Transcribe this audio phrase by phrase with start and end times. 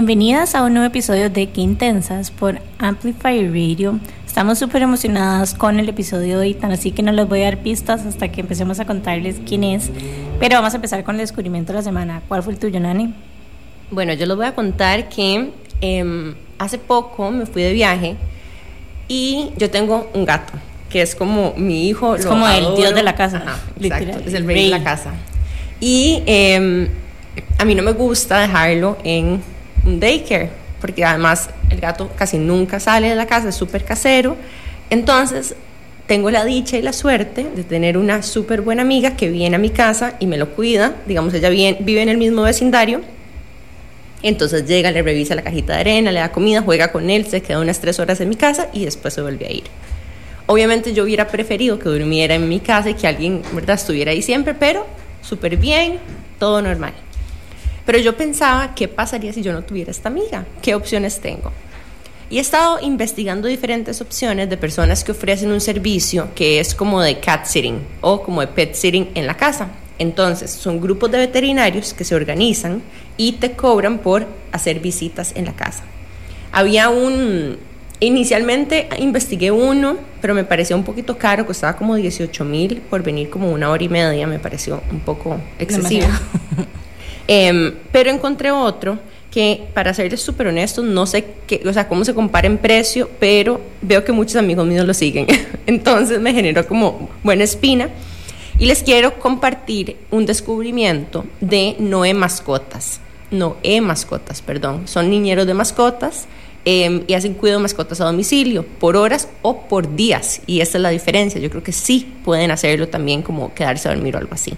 [0.00, 4.00] Bienvenidas a un nuevo episodio de Qué Intensas por Amplify Radio.
[4.26, 7.44] Estamos súper emocionadas con el episodio de hoy, tan así que no les voy a
[7.44, 9.90] dar pistas hasta que empecemos a contarles quién es.
[10.38, 12.22] Pero vamos a empezar con el descubrimiento de la semana.
[12.28, 13.12] ¿Cuál fue el tuyo, Nani?
[13.90, 15.50] Bueno, yo les voy a contar que
[15.82, 18.16] em, hace poco me fui de viaje
[19.06, 20.54] y yo tengo un gato
[20.88, 22.14] que es como mi hijo.
[22.14, 23.42] Es como el dios de la casa.
[23.78, 25.12] exacto, es el rey, de la casa.
[25.78, 26.88] Y em,
[27.58, 32.80] a mí no me gusta dejarlo en un daycare, porque además el gato casi nunca
[32.80, 34.36] sale de la casa, es súper casero.
[34.90, 35.54] Entonces,
[36.06, 39.58] tengo la dicha y la suerte de tener una súper buena amiga que viene a
[39.58, 40.96] mi casa y me lo cuida.
[41.06, 43.00] Digamos, ella vive en el mismo vecindario.
[44.22, 47.40] Entonces llega, le revisa la cajita de arena, le da comida, juega con él, se
[47.42, 49.64] queda unas tres horas en mi casa y después se vuelve a ir.
[50.46, 54.20] Obviamente yo hubiera preferido que durmiera en mi casa y que alguien, ¿verdad?, estuviera ahí
[54.20, 54.84] siempre, pero
[55.22, 55.98] súper bien,
[56.40, 56.92] todo normal.
[57.86, 60.44] Pero yo pensaba, ¿qué pasaría si yo no tuviera esta amiga?
[60.62, 61.52] ¿Qué opciones tengo?
[62.30, 67.02] Y he estado investigando diferentes opciones de personas que ofrecen un servicio que es como
[67.02, 69.68] de cat sitting o como de pet sitting en la casa.
[69.98, 72.82] Entonces, son grupos de veterinarios que se organizan
[73.16, 75.82] y te cobran por hacer visitas en la casa.
[76.52, 77.58] Había un...
[77.98, 83.28] Inicialmente investigué uno, pero me pareció un poquito caro, costaba como 18 mil por venir
[83.28, 86.06] como una hora y media, me pareció un poco excesivo.
[87.32, 88.98] Em, pero encontré otro
[89.30, 93.08] que, para serles súper honestos, no sé qué, o sea, cómo se compara en precio,
[93.20, 95.28] pero veo que muchos amigos míos lo siguen.
[95.66, 97.88] Entonces me generó como buena espina.
[98.58, 103.00] Y les quiero compartir un descubrimiento de Noé Mascotas.
[103.30, 104.88] Noé Mascotas, perdón.
[104.88, 106.26] Son niñeros de mascotas
[106.64, 110.42] em, y hacen cuidado de mascotas a domicilio por horas o por días.
[110.48, 111.40] Y esta es la diferencia.
[111.40, 114.52] Yo creo que sí pueden hacerlo también como quedarse a dormir o algo así.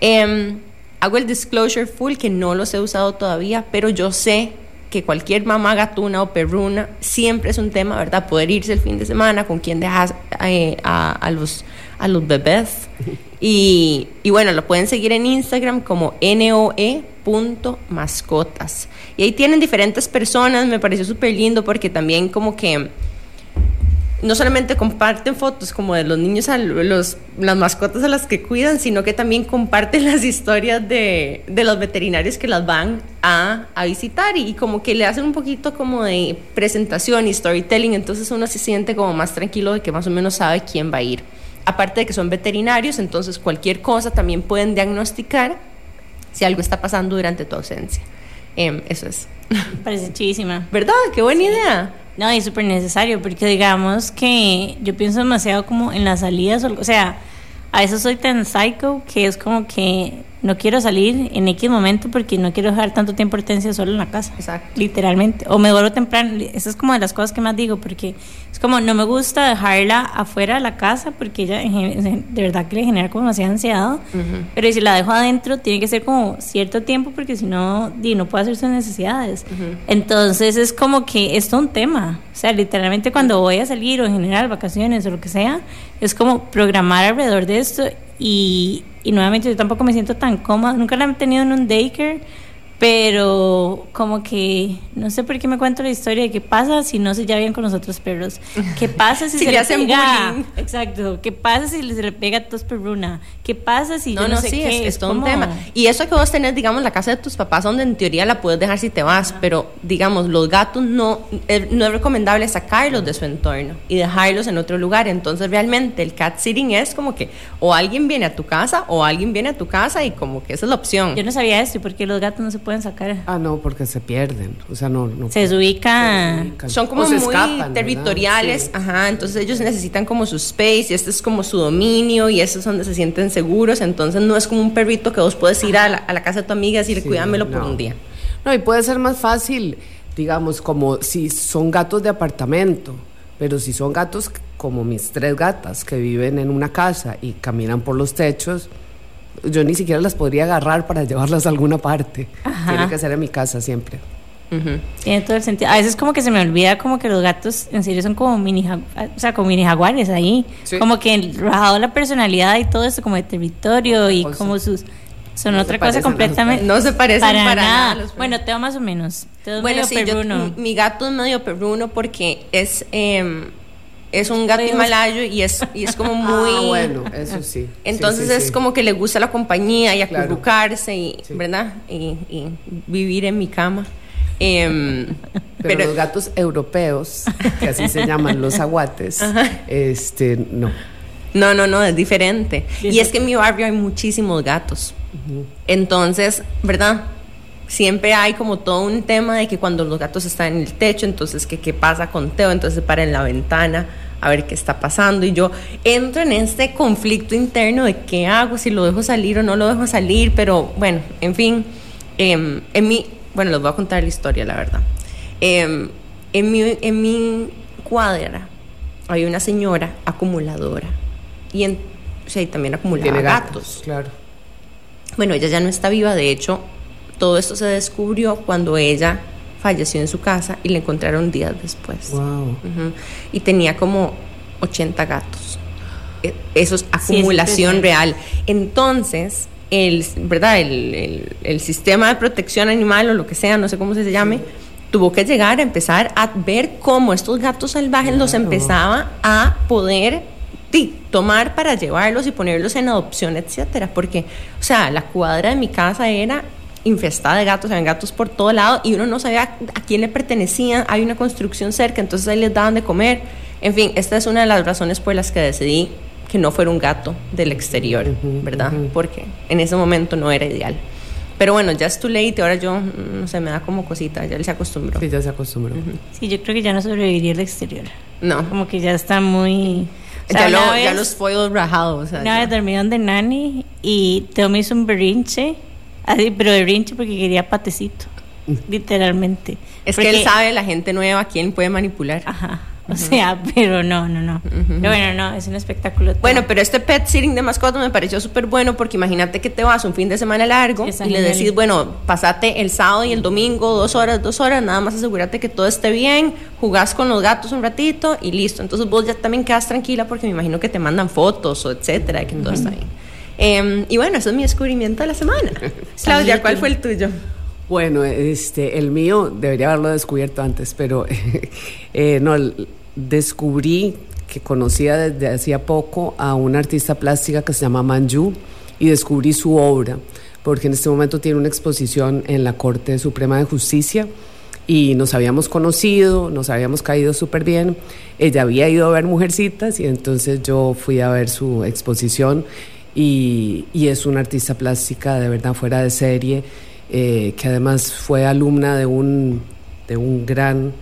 [0.00, 0.56] Eh,
[1.00, 4.52] hago el disclosure full que no los he usado todavía, pero yo sé
[4.90, 8.28] que cualquier mamá gatuna o perruna siempre es un tema, ¿verdad?
[8.28, 11.64] Poder irse el fin de semana, con quién dejas eh, a, los,
[11.98, 12.88] a los bebés.
[13.40, 16.88] Y, y, bueno, lo pueden seguir en Instagram como noe.mascotas.
[19.16, 22.88] Y ahí tienen diferentes personas, me pareció súper lindo porque también como que
[24.26, 28.42] no solamente comparten fotos como de los niños, a los, las mascotas a las que
[28.42, 33.66] cuidan, sino que también comparten las historias de, de los veterinarios que las van a,
[33.74, 38.30] a, visitar y como que le hacen un poquito como de presentación y storytelling, entonces
[38.30, 41.02] uno se siente como más tranquilo de que más o menos sabe quién va a
[41.02, 41.22] ir.
[41.64, 45.56] Aparte de que son veterinarios, entonces cualquier cosa también pueden diagnosticar
[46.32, 48.02] si algo está pasando durante tu ausencia.
[48.56, 49.28] Em, eso es.
[49.84, 50.66] Parece chidísima.
[50.72, 50.94] ¿Verdad?
[51.14, 51.94] Qué buena idea.
[52.16, 56.84] No, y súper necesario, porque digamos que yo pienso demasiado como en las salidas, o
[56.84, 57.18] sea,
[57.72, 62.08] a veces soy tan psycho que es como que no quiero salir en X momento
[62.10, 64.32] porque no quiero dejar tanto tiempo Hortensia solo en la casa.
[64.36, 64.68] Exacto.
[64.76, 65.46] Literalmente.
[65.48, 66.38] O me vuelvo temprano.
[66.52, 68.14] Esa es como de las cosas que más digo porque
[68.52, 72.76] es como no me gusta dejarla afuera de la casa porque ella de verdad que
[72.76, 73.98] le genera como demasiada ansiedad.
[74.54, 78.28] Pero si la dejo adentro tiene que ser como cierto tiempo porque si no, no
[78.28, 79.44] puede hacer sus necesidades.
[79.86, 82.20] Entonces es como que es todo un tema.
[82.32, 85.60] O sea, literalmente cuando voy a salir o en general vacaciones o lo que sea,
[86.00, 87.84] es como programar alrededor de esto
[88.18, 91.68] y, y nuevamente yo tampoco me siento tan cómoda, nunca la he tenido en un
[91.68, 92.20] daycare
[92.78, 96.98] pero como que no sé por qué me cuento la historia de qué pasa si
[96.98, 98.38] no se lleva bien con los otros perros.
[98.78, 100.32] ¿Qué pasa si, se le, hacen pega?
[100.32, 100.44] Bullying.
[100.56, 101.20] Exacto.
[101.22, 103.20] ¿Qué pasa si se le pega a tos perruna?
[103.42, 104.86] ¿Qué pasa si no, no, sé qué?
[104.86, 105.48] Es, todo un tema.
[105.72, 108.40] Y eso que vos tenés, digamos, la casa de tus papás, donde en teoría la
[108.42, 113.04] puedes dejar si te vas, pero digamos, los gatos no, eh, no es recomendable sacarlos
[113.04, 115.08] de su entorno y dejarlos en otro lugar.
[115.08, 117.30] Entonces, realmente el cat sitting es como que
[117.60, 120.52] o alguien viene a tu casa o alguien viene a tu casa y como que
[120.52, 121.16] esa es la opción.
[121.16, 123.22] Yo no sabía eso, porque los gatos no se pueden sacar.
[123.26, 124.56] Ah, no, porque se pierden.
[124.68, 125.06] O sea, no.
[125.06, 126.56] no se, desubican.
[126.66, 127.20] Son como muy
[127.72, 128.72] territoriales.
[128.72, 132.58] Ajá, entonces ellos necesitan como su space y este es como su dominio y eso
[132.58, 133.80] es donde se sienten seguros.
[133.80, 136.54] Entonces no es como un perrito que vos puedes ir a la, casa de tu
[136.54, 137.94] amiga y decirle, cuídamelo por un día.
[138.44, 139.78] No, y puede ser más fácil,
[140.16, 142.96] digamos, como si son gatos de apartamento.
[143.38, 147.82] Pero si son gatos como mis tres gatas que viven en una casa y caminan
[147.82, 148.68] por los techos,
[149.44, 152.28] yo ni siquiera las podría agarrar para llevarlas a alguna parte.
[152.68, 153.98] Tiene que ser en mi casa siempre.
[155.02, 155.70] Tiene todo el sentido.
[155.70, 158.38] A veces como que se me olvida como que los gatos en serio son como
[158.38, 160.44] mini, o sea, como mini jaguares ahí.
[160.78, 164.84] Como que rajado la personalidad y todo eso como de territorio y como sus...
[165.34, 166.64] Son otra cosa completamente.
[166.64, 168.06] No se parecen para, nada.
[168.16, 169.26] bueno, tengo más o menos.
[169.60, 169.96] bueno, sí,
[170.56, 172.86] mi gato es medio perruno porque es...
[172.92, 173.50] Eh,
[174.12, 176.50] es un gato himalayo y es, y es como ah, muy...
[176.50, 177.68] Ah, bueno, eso sí.
[177.84, 181.74] Entonces es como que le gusta la compañía y acurrucarse y, ¿verdad?
[181.88, 182.16] Y,
[182.86, 183.86] vivir en mi cama.
[184.38, 185.06] Em,
[185.62, 187.24] pero, los gatos europeos,
[187.58, 189.22] que así se llaman los aguates,
[189.66, 190.70] este, no.
[191.32, 192.64] No, no, no, es diferente.
[192.82, 194.94] Y es que en mi barrio hay muchísimos gatos.
[195.66, 197.04] Entonces, ¿verdad?
[197.68, 201.04] Siempre hay como todo un tema de que cuando los gatos están en el techo,
[201.04, 203.86] entonces que qué pasa con Teo, entonces para en la ventana
[204.20, 205.50] a ver qué está pasando y yo
[205.84, 209.68] entro en este conflicto interno de qué hago, si lo dejo salir o no lo
[209.68, 211.64] dejo salir, pero bueno, en fin,
[212.18, 214.80] em, en mi, bueno, les voy a contar la historia, la verdad.
[215.40, 215.88] Em,
[216.32, 217.48] en, mi, en mi
[217.84, 218.48] cuadra
[219.08, 220.88] hay una señora acumuladora
[221.52, 221.78] y, en,
[222.26, 223.82] o sea, también acumulaba gatos.
[223.84, 224.08] Claro.
[225.16, 226.60] Bueno, ella ya no está viva, de hecho,
[227.18, 229.20] todo esto se descubrió cuando ella
[229.60, 232.10] falleció en su casa y la encontraron días después.
[232.10, 232.56] Wow.
[233.32, 234.14] Y tenía como
[234.60, 235.58] 80 gatos.
[236.22, 238.14] E, eso es acumulación real.
[238.46, 240.60] Entonces, el, ¿verdad?
[240.60, 244.40] El, el, sistema de protección animal o lo que sea, no sé cómo se llame,
[244.90, 250.22] tuvo que llegar a empezar a ver cómo estos gatos salvajes los empezaba a poder
[251.10, 254.26] tomar para llevarlos y ponerlos en adopción, etcétera, porque,
[254.60, 256.44] o sea, la cuadra de mi casa era
[256.86, 259.42] infestada de gatos, había gatos por todo lado y uno no sabía
[259.74, 263.22] a quién le pertenecían, hay una construcción cerca, entonces ahí les daban de comer.
[263.60, 265.88] En fin, esta es una de las razones por las que decidí
[266.28, 268.72] que no fuera un gato del exterior, ¿verdad?
[268.92, 270.76] Porque en ese momento no era ideal.
[271.38, 274.24] Pero bueno, ya es too late, ahora yo, mm, no sé, me da como cosita,
[274.24, 274.98] ya él se acostumbró.
[275.00, 275.74] Sí, ya se acostumbró.
[276.18, 277.84] Sí, yo creo que ya no sobreviviría el exterior.
[278.20, 278.48] No.
[278.48, 279.86] Como que ya está muy...
[280.28, 282.12] ya, ya, los fuegos rajados.
[282.12, 285.56] O una vez dormían de nani y Teo me hizo un berrinche
[286.06, 288.06] Así, pero de rinche porque quería patecito,
[288.68, 289.58] literalmente.
[289.84, 292.22] Es que él sabe la gente nueva quién puede manipular.
[292.24, 292.60] Ajá.
[292.88, 294.40] O sea, pero no, no, no.
[294.42, 296.14] Pero bueno, no, es un espectáculo.
[296.20, 299.64] Bueno, pero este pet sitting de mascotas me pareció súper bueno porque imagínate que te
[299.64, 303.22] vas un fin de semana largo y le decís, bueno, pasate el sábado y el
[303.22, 307.22] domingo, dos horas, dos horas, nada más asegúrate que todo esté bien, jugás con los
[307.22, 308.62] gatos un ratito y listo.
[308.62, 312.24] Entonces vos ya también quedas tranquila porque me imagino que te mandan fotos o etcétera,
[312.24, 312.86] que todo está bien.
[313.38, 315.50] Em, y bueno, eso es mi descubrimiento de la semana.
[316.04, 317.08] Claudia, ¿cuál fue el tuyo?
[317.68, 321.06] Bueno, este, el mío debería haberlo descubierto antes, pero
[321.94, 322.36] eh, no,
[322.94, 323.94] descubrí
[324.26, 328.32] que conocía desde hacía poco a una artista plástica que se llama Manju
[328.78, 329.98] y descubrí su obra,
[330.42, 334.06] porque en este momento tiene una exposición en la Corte Suprema de Justicia
[334.66, 337.76] y nos habíamos conocido, nos habíamos caído súper bien.
[338.18, 342.44] Ella había ido a ver Mujercitas y entonces yo fui a ver su exposición
[342.96, 346.42] y, es una artista plástica de verdad fuera de serie,
[346.90, 349.42] eh, que además fue alumna de un,
[349.86, 350.72] de un gran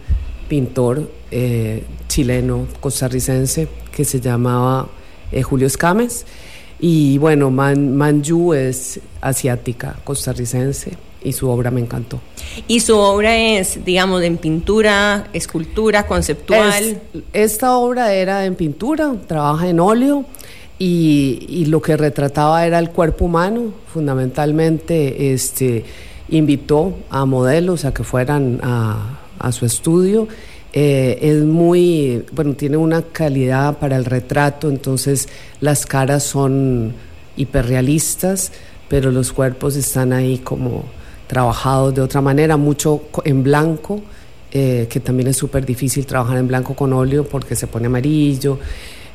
[0.48, 4.88] pintor eh, chileno, costarricense, que se llamaba
[5.32, 6.24] eh, Julio Escames.
[6.78, 10.92] Y bueno, Man, Manju es asiática, costarricense,
[11.24, 12.20] y su obra me encantó.
[12.68, 17.00] ¿Y su obra es, digamos, en pintura, escultura, conceptual?
[17.32, 20.26] esta obra era en pintura, trabaja en óleo
[20.78, 25.84] y, lo que retrataba era el cuerpo humano, fundamentalmente este,
[26.28, 29.20] invitó a modelos a que fueran a,
[29.52, 30.26] su estudio.
[30.72, 35.28] Eh, es muy, bueno, tiene una calidad para el retrato, entonces
[35.60, 36.94] las caras son
[37.36, 38.52] hiperrealistas,
[38.88, 40.84] pero los cuerpos están ahí como
[41.26, 44.00] trabajados de otra manera, mucho en blanco,
[44.50, 48.58] eh, que también es súper difícil trabajar en blanco con óleo porque se pone amarillo.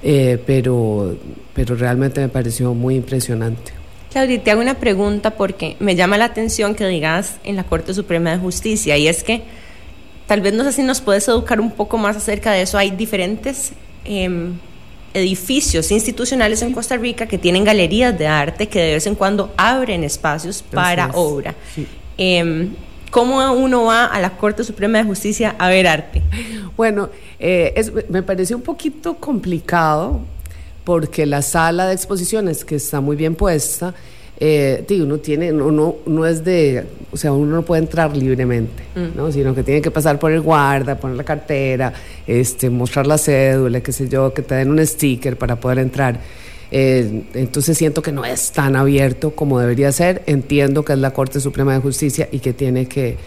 [0.01, 1.17] Eh, pero,
[1.53, 3.73] pero realmente me pareció muy impresionante.
[4.11, 7.93] Claudia, te hago una pregunta porque me llama la atención que digas en la Corte
[7.93, 9.43] Suprema de Justicia y es que
[10.25, 12.77] tal vez no sé si nos puedes educar un poco más acerca de eso.
[12.77, 13.71] Hay diferentes
[14.05, 14.53] em,
[15.13, 19.53] edificios institucionales en Costa Rica que tienen galerías de arte que de vez en cuando
[19.57, 21.53] abren espacios para obra.
[22.17, 22.69] Em,
[23.09, 26.21] ¿Cómo uno va a la Corte Suprema de Justicia a ver arte?
[26.77, 30.21] Bueno, eh, me pareció un poquito complicado
[30.83, 33.93] porque la sala de exposiciones, que está muy bien puesta,
[34.39, 39.17] eh, uno tiene, uno no es de, o sea, uno no puede entrar libremente, mm.
[39.17, 39.31] ¿no?
[39.31, 41.93] sino que tiene que pasar por el guarda, poner la cartera,
[42.25, 46.19] este, mostrar la cédula, qué sé yo, que te den un sticker para poder entrar.
[46.71, 50.21] Eh, entonces siento que no es tan abierto como debería ser.
[50.25, 53.17] Entiendo que es la Corte Suprema de Justicia y que tiene que,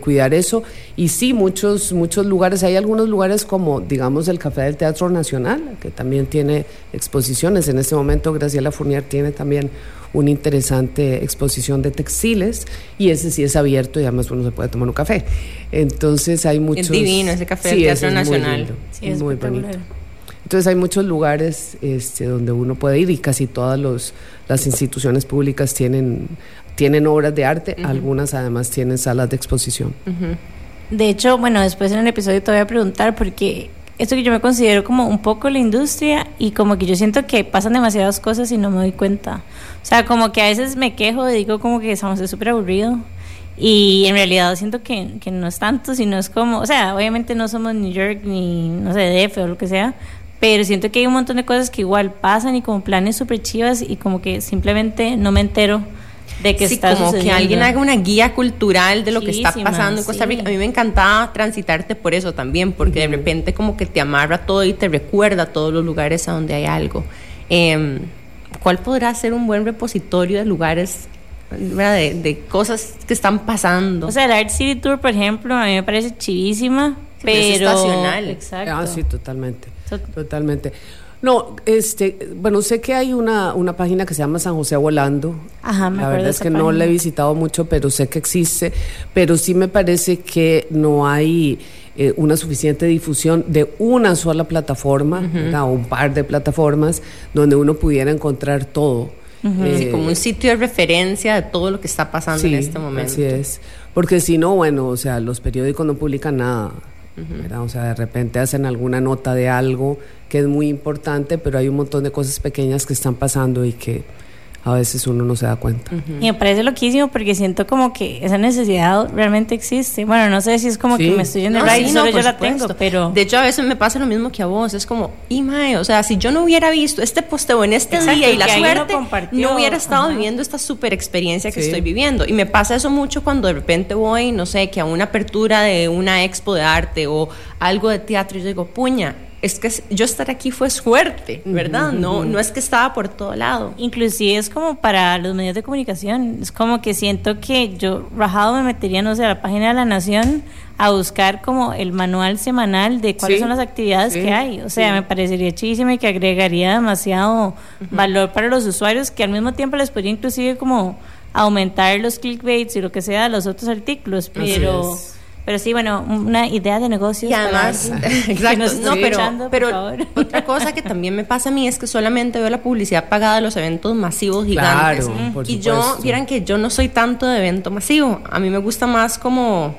[0.00, 0.62] cuidar eso.
[0.94, 5.78] Y sí, muchos, muchos lugares, hay algunos lugares como, digamos, el Café del Teatro Nacional,
[5.80, 7.66] que también tiene exposiciones.
[7.66, 9.68] En este momento, Graciela Fournier tiene también
[10.12, 12.66] una interesante exposición de textiles
[12.98, 15.24] y ese sí es abierto y además uno se puede tomar un café.
[15.72, 16.86] Entonces hay muchos...
[16.86, 18.68] Es divino ese Café del Teatro Nacional.
[18.92, 19.68] sí, es muy bonito.
[20.50, 24.12] Entonces hay muchos lugares este, donde uno puede ir y casi todas los,
[24.48, 26.26] las instituciones públicas tienen,
[26.74, 29.94] tienen obras de arte, algunas además tienen salas de exposición.
[30.90, 34.32] De hecho, bueno, después en el episodio te voy a preguntar porque esto que yo
[34.32, 38.18] me considero como un poco la industria y como que yo siento que pasan demasiadas
[38.18, 39.44] cosas y no me doy cuenta.
[39.80, 42.98] O sea, como que a veces me quejo y digo como que estamos súper aburrido
[43.56, 47.34] y en realidad siento que, que, no es tanto, sino es como, o sea, obviamente
[47.34, 49.94] no somos New York ni, no sé, DF o lo que sea,
[50.40, 53.42] pero siento que hay un montón de cosas que igual pasan y como planes súper
[53.42, 55.82] chivas y como que simplemente no me entero
[56.42, 57.36] de que sí, está como sucediendo.
[57.36, 60.30] que alguien haga una guía cultural de lo que está pasando en Costa sí.
[60.30, 60.42] Rica.
[60.46, 64.38] A mí me encantaba transitarte por eso también, porque de repente como que te amarra
[64.46, 67.04] todo y te recuerda todos los lugares a donde hay algo.
[67.50, 68.00] Eh,
[68.62, 71.08] ¿Cuál podrá ser un buen repositorio de lugares.
[71.50, 74.06] De, de cosas que están pasando?
[74.06, 77.60] O sea, el Art City Tour, por ejemplo, a mí me parece chivísima, pero es
[77.60, 78.30] estacional.
[78.30, 78.72] Exacto.
[78.72, 79.68] Ah, sí, totalmente.
[79.90, 80.72] Tot- Totalmente.
[81.22, 85.34] No, este, bueno, sé que hay una, una página que se llama San José Volando.
[85.62, 88.18] Ajá, me La verdad de es que no la he visitado mucho, pero sé que
[88.18, 88.72] existe.
[89.12, 91.58] Pero sí me parece que no hay
[91.96, 95.20] eh, una suficiente difusión de una sola plataforma,
[95.62, 97.02] o un par de plataformas,
[97.34, 99.10] donde uno pudiera encontrar todo.
[99.44, 103.12] Eh, como un sitio de referencia de todo lo que está pasando en este momento.
[103.12, 103.60] Así es.
[103.92, 106.72] Porque si no, bueno, o sea, los periódicos no publican nada.
[107.60, 109.98] O sea, de repente hacen alguna nota de algo
[110.28, 113.72] que es muy importante, pero hay un montón de cosas pequeñas que están pasando y
[113.72, 114.04] que
[114.62, 115.90] a veces uno no se da cuenta.
[116.20, 120.04] Y me parece loquísimo porque siento como que esa necesidad realmente existe.
[120.04, 121.04] Bueno, no sé si es como Sí.
[121.04, 122.66] que me estoy yendo No, right, sí, solo no, yo por la supuesto.
[122.66, 123.10] tengo, pero...
[123.10, 124.74] De hecho, a veces me pasa lo mismo que a vos.
[124.74, 127.96] Es como, y mae, o sea, si yo no hubiera visto este posteo en este
[127.96, 128.94] Exacto, día y la suerte,
[129.32, 130.12] no hubiera estado Ajá.
[130.12, 131.66] viviendo esta super experiencia que Sí.
[131.68, 132.26] estoy viviendo.
[132.26, 135.62] Y me pasa eso mucho cuando de repente voy, no sé, que a una apertura
[135.62, 139.70] de una expo de arte o algo de teatro y yo digo, puña, es que
[139.88, 141.92] yo estar aquí fue suerte, ¿verdad?
[141.92, 143.72] No, no es que estaba por todo lado.
[143.78, 148.54] Inclusive es como para los medios de comunicación, es como que siento que yo rajado
[148.54, 150.42] me metería, no sé, a la página de la Nación
[150.76, 154.60] a buscar como el manual semanal de cuáles Sí, son las actividades sí, que hay.
[154.60, 154.94] O sea, sí.
[154.94, 157.54] me parecería chidísimo y que agregaría demasiado
[157.90, 160.98] valor para los usuarios que al mismo tiempo les podría inclusive como
[161.32, 164.94] aumentar los clickbaits y lo que sea de los otros artículos, Así pero...
[164.94, 165.19] es.
[165.50, 167.28] Pero sí, bueno, una idea de negocios.
[167.28, 167.90] Y además,
[168.28, 169.16] exacto, no, pero,
[169.50, 169.68] pero
[170.14, 173.34] otra cosa que también me pasa a mí es que solamente veo la publicidad pagada
[173.34, 175.06] de los eventos masivos gigantes.
[175.06, 175.72] Claro, por y yo,
[176.04, 178.20] vieran que yo no soy tanto de evento masivo.
[178.30, 179.74] A mí me gusta más como,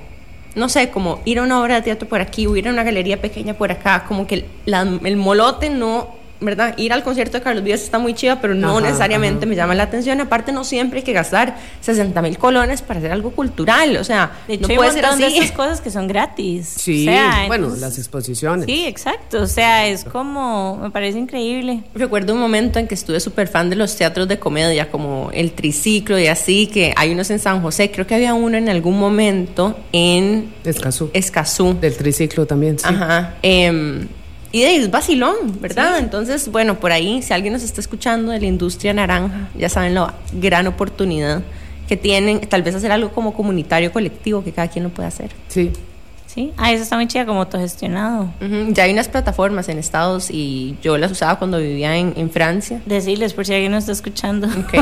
[0.56, 2.84] no sé, como ir a una obra de teatro por aquí o ir a una
[2.84, 4.04] galería pequeña por acá.
[4.10, 6.10] Como que la- el molote no,
[6.42, 6.74] ¿verdad?
[6.78, 9.50] Ir al concierto de Carlos Díaz está muy chiva, pero no Ajá, necesariamente ajá.
[9.50, 10.20] me llama la atención.
[10.20, 13.96] Aparte, no siempre hay que gastar 60 mil colones para hacer algo cultural.
[13.98, 15.22] O sea, De hecho, no puede ser así.
[15.22, 16.68] de esas cosas que son gratis.
[16.78, 18.66] Sí, O sea, bueno, entonces- las exposiciones.
[18.66, 19.42] Sí, exacto.
[19.42, 21.84] O sea, es como, me parece increíble.
[21.94, 25.52] Recuerdo un momento en que estuve súper fan de los teatros de comedia, como el
[25.54, 27.92] triciclo y así, que hay unos en San José.
[27.92, 31.10] Creo que había uno en algún momento en Escazú.
[31.14, 31.78] Escazú.
[31.80, 32.86] Del triciclo también, sí.
[32.88, 33.36] Ajá.
[33.42, 34.08] em,
[34.52, 35.98] y de ahí es vacilón, ¿verdad?
[36.00, 39.94] Entonces, bueno, por ahí, si alguien nos está escuchando de la industria naranja, ya saben
[39.96, 41.42] la gran oportunidad
[41.88, 45.32] que tienen, tal vez hacer algo como comunitario, colectivo, que cada quien lo puede hacer.
[45.50, 45.72] Sí.
[46.28, 46.54] Sí.
[46.56, 48.24] Ah, eso está muy chida, como autogestionado.
[48.42, 52.30] Ujú, Ya hay unas plataformas en Estados y yo las usaba cuando vivía en, en
[52.32, 52.82] Francia.
[52.86, 54.48] Decirles por si alguien nos está escuchando.
[54.48, 54.74] Ok,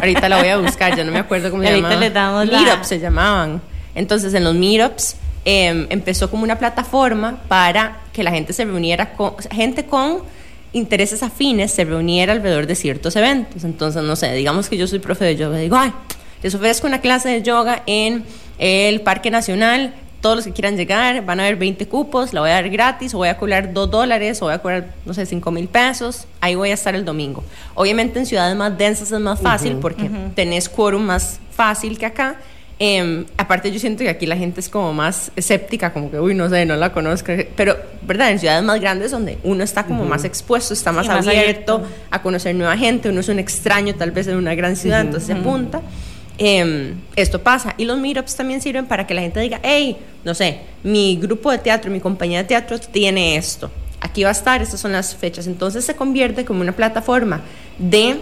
[0.00, 2.00] ahorita la voy a buscar, ya no me acuerdo cómo se Ahorita llamaban.
[2.00, 3.60] les damos la- Meetups se llamaban.
[3.94, 5.16] Entonces, en los meetups
[5.46, 10.22] eh, empezó como una plataforma para que la gente se reuniera con, gente con
[10.72, 13.62] intereses afines se reuniera alrededor de ciertos eventos.
[13.62, 15.92] Entonces, no sé, digamos que yo soy profe de yoga, digo, ay,
[16.42, 18.24] les ofrezco una clase de yoga en
[18.58, 19.94] el Parque Nacional.
[20.20, 23.14] Todos los que quieran llegar, van a haber 20 cupos, la voy a dar gratis,
[23.14, 26.26] o voy a cobrar 2 dólares, o voy a cobrar, no sé, 5 mil pesos.
[26.40, 27.44] Ahí voy a estar el domingo.
[27.74, 32.40] Obviamente en ciudades más densas es más fácil porque tenés quórum más fácil que acá.
[32.78, 36.34] Em, aparte yo siento que aquí la gente es como más escéptica, como que, uy,
[36.34, 37.32] no sé, no la conozco.
[37.56, 38.30] Pero, ¿verdad?
[38.30, 41.76] En ciudades más grandes donde uno está como más expuesto, está más, Sí, más abierto,
[41.76, 41.96] abierto.
[42.10, 45.26] a conocer nueva gente, uno es un extraño tal vez en una gran ciudad, entonces
[45.26, 45.80] se apunta.
[46.38, 47.74] Em, esto pasa.
[47.78, 51.50] Y los meetups también sirven para que la gente diga, hey, no sé, mi grupo
[51.50, 53.70] de teatro, mi compañía de teatro tiene esto.
[54.02, 55.46] Aquí va a estar, estas son las fechas.
[55.46, 57.40] Entonces se convierte como una plataforma
[57.78, 58.18] de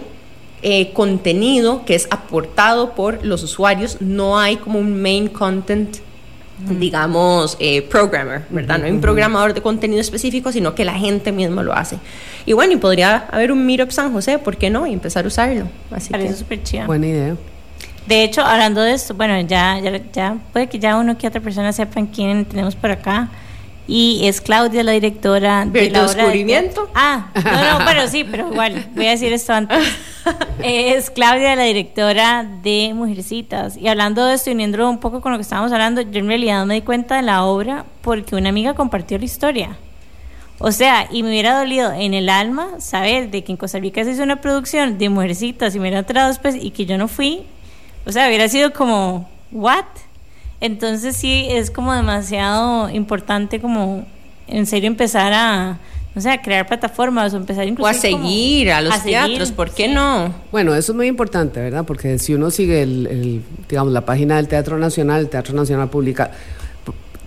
[0.61, 4.01] eh, contenido que es aportado por los usuarios.
[4.01, 5.97] No hay como un main content
[6.57, 8.79] digamos, eh, programmer, ¿verdad?
[8.79, 11.97] No hay un programador de contenido específico, sino que la gente misma lo hace.
[12.45, 14.87] Y bueno, y podría haber un Meetup San José, ¿por qué no?
[14.87, 15.67] Y empezar a usarlo.
[15.91, 16.85] Así Parece que, súper chida.
[16.85, 17.35] Buena idea.
[18.07, 21.41] De hecho, hablando de esto, bueno, ya, ya, ya puede que ya uno que otra
[21.41, 23.29] persona sepan quién tenemos por acá.
[23.87, 26.89] Y es Claudia, la directora de ¿Del la obra de descubrimiento?
[26.95, 29.77] Ah, no, no, bueno, sí, pero igual, voy a decir esto antes.
[30.63, 33.77] es Claudia, la directora de Mujercitas.
[33.77, 36.65] Y hablando de esto, uniendo un poco con lo que estábamos hablando, yo en realidad
[36.65, 39.77] me di cuenta de la obra porque una amiga compartió la historia.
[40.57, 44.03] O sea, y me hubiera dolido en el alma saber de que en Costa Rica
[44.03, 47.07] se hizo una producción de Mujercitas y me hubiera entrado después y que yo no
[47.07, 47.43] fui.
[48.05, 49.85] O sea, hubiera sido como, ¿what?
[50.65, 54.05] Entonces sí, es como demasiado importante como
[54.47, 55.79] en serio empezar a
[56.15, 59.89] o sea, crear plataformas o empezar incluso O a seguir a los teatros, ¿por qué
[59.89, 60.33] no?
[60.49, 61.83] Bueno, eso es muy importante, ¿verdad?
[61.85, 66.31] Porque si uno sigue, el, digamos, la página del Teatro Nacional, el Teatro Nacional publica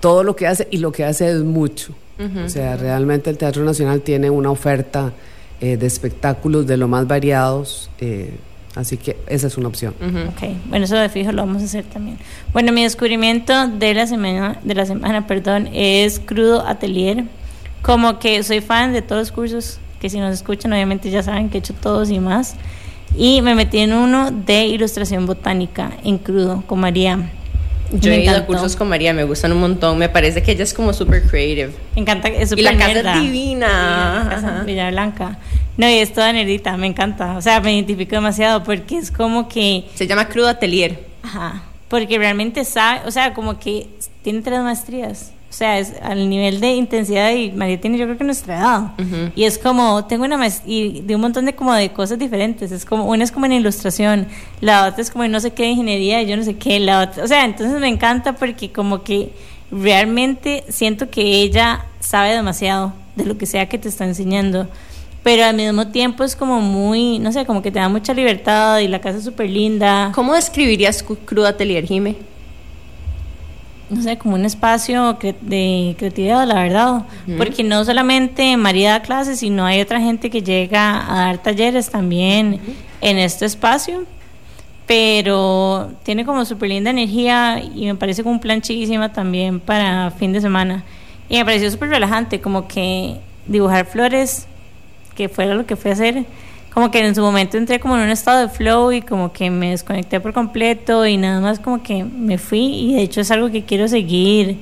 [0.00, 1.94] todo lo que hace y lo que hace es mucho.
[2.44, 5.12] O sea, realmente el Teatro Nacional tiene una oferta
[5.60, 7.90] eh, de espectáculos de lo más variados.
[8.00, 8.34] Eh,
[8.78, 9.94] así que esa es una opción.
[10.28, 12.18] Ok, bueno, eso de fijo lo vamos a hacer también.
[12.52, 17.24] Bueno, mi descubrimiento de la semana, de la semana perdón, es Crudo Atelier
[17.82, 21.48] como que soy fan de todos los cursos, que si nos escuchan obviamente ya saben
[21.48, 22.54] que he hecho todos y más.
[23.16, 27.30] Y me metí en uno de ilustración botánica en crudo con María.
[27.92, 29.98] Yo he ido a cursos con María, me gustan un montón.
[29.98, 31.72] Me parece que ella es como súper creative.
[31.94, 34.64] Me encanta, es súper Y la casa es divina.
[34.66, 35.38] Villa Blanca.
[35.76, 37.36] No, y es toda nerdita, me encanta.
[37.36, 39.88] O sea, me identifico demasiado porque es como que.
[39.94, 41.06] Se llama Crudo Atelier.
[41.22, 41.62] Ajá.
[41.88, 43.88] Porque realmente sabe, o sea, como que
[44.22, 45.32] tiene tres maestrías.
[45.58, 48.92] O sea, es al nivel de intensidad y María tiene yo creo que nuestra edad.
[49.34, 52.70] Y es como, tengo una y de un montón de como de cosas diferentes.
[52.70, 54.28] Es como, una es como en ilustración,
[54.60, 57.24] la otra es como en no sé qué ingeniería, yo no sé qué, la otra,
[57.24, 59.32] o sea, entonces me encanta porque como que
[59.72, 64.68] realmente siento que ella sabe demasiado de lo que sea que te está enseñando.
[65.24, 68.78] Pero al mismo tiempo es como muy, no sé, como que te da mucha libertad
[68.78, 70.12] y la casa es súper linda.
[70.14, 72.14] ¿Cómo describirías Cruda Atelier, Jime?
[73.90, 77.06] No sé, como un espacio de creatividad, la verdad.
[77.36, 81.90] Porque no solamente María da clases, sino hay otra gente que llega a dar talleres
[81.90, 82.60] también
[83.00, 84.04] en este espacio.
[84.86, 90.10] Pero tiene como súper linda energía y me parece como un plan chiquísima también para
[90.10, 90.84] fin de semana.
[91.28, 94.46] Y me pareció súper relajante, como que dibujar flores,
[95.14, 96.24] que fuera lo que fue a hacer
[96.78, 99.50] como que en su momento entré como en un estado de flow y como que
[99.50, 103.32] me desconecté por completo y nada más como que me fui y de hecho es
[103.32, 104.58] algo que quiero seguir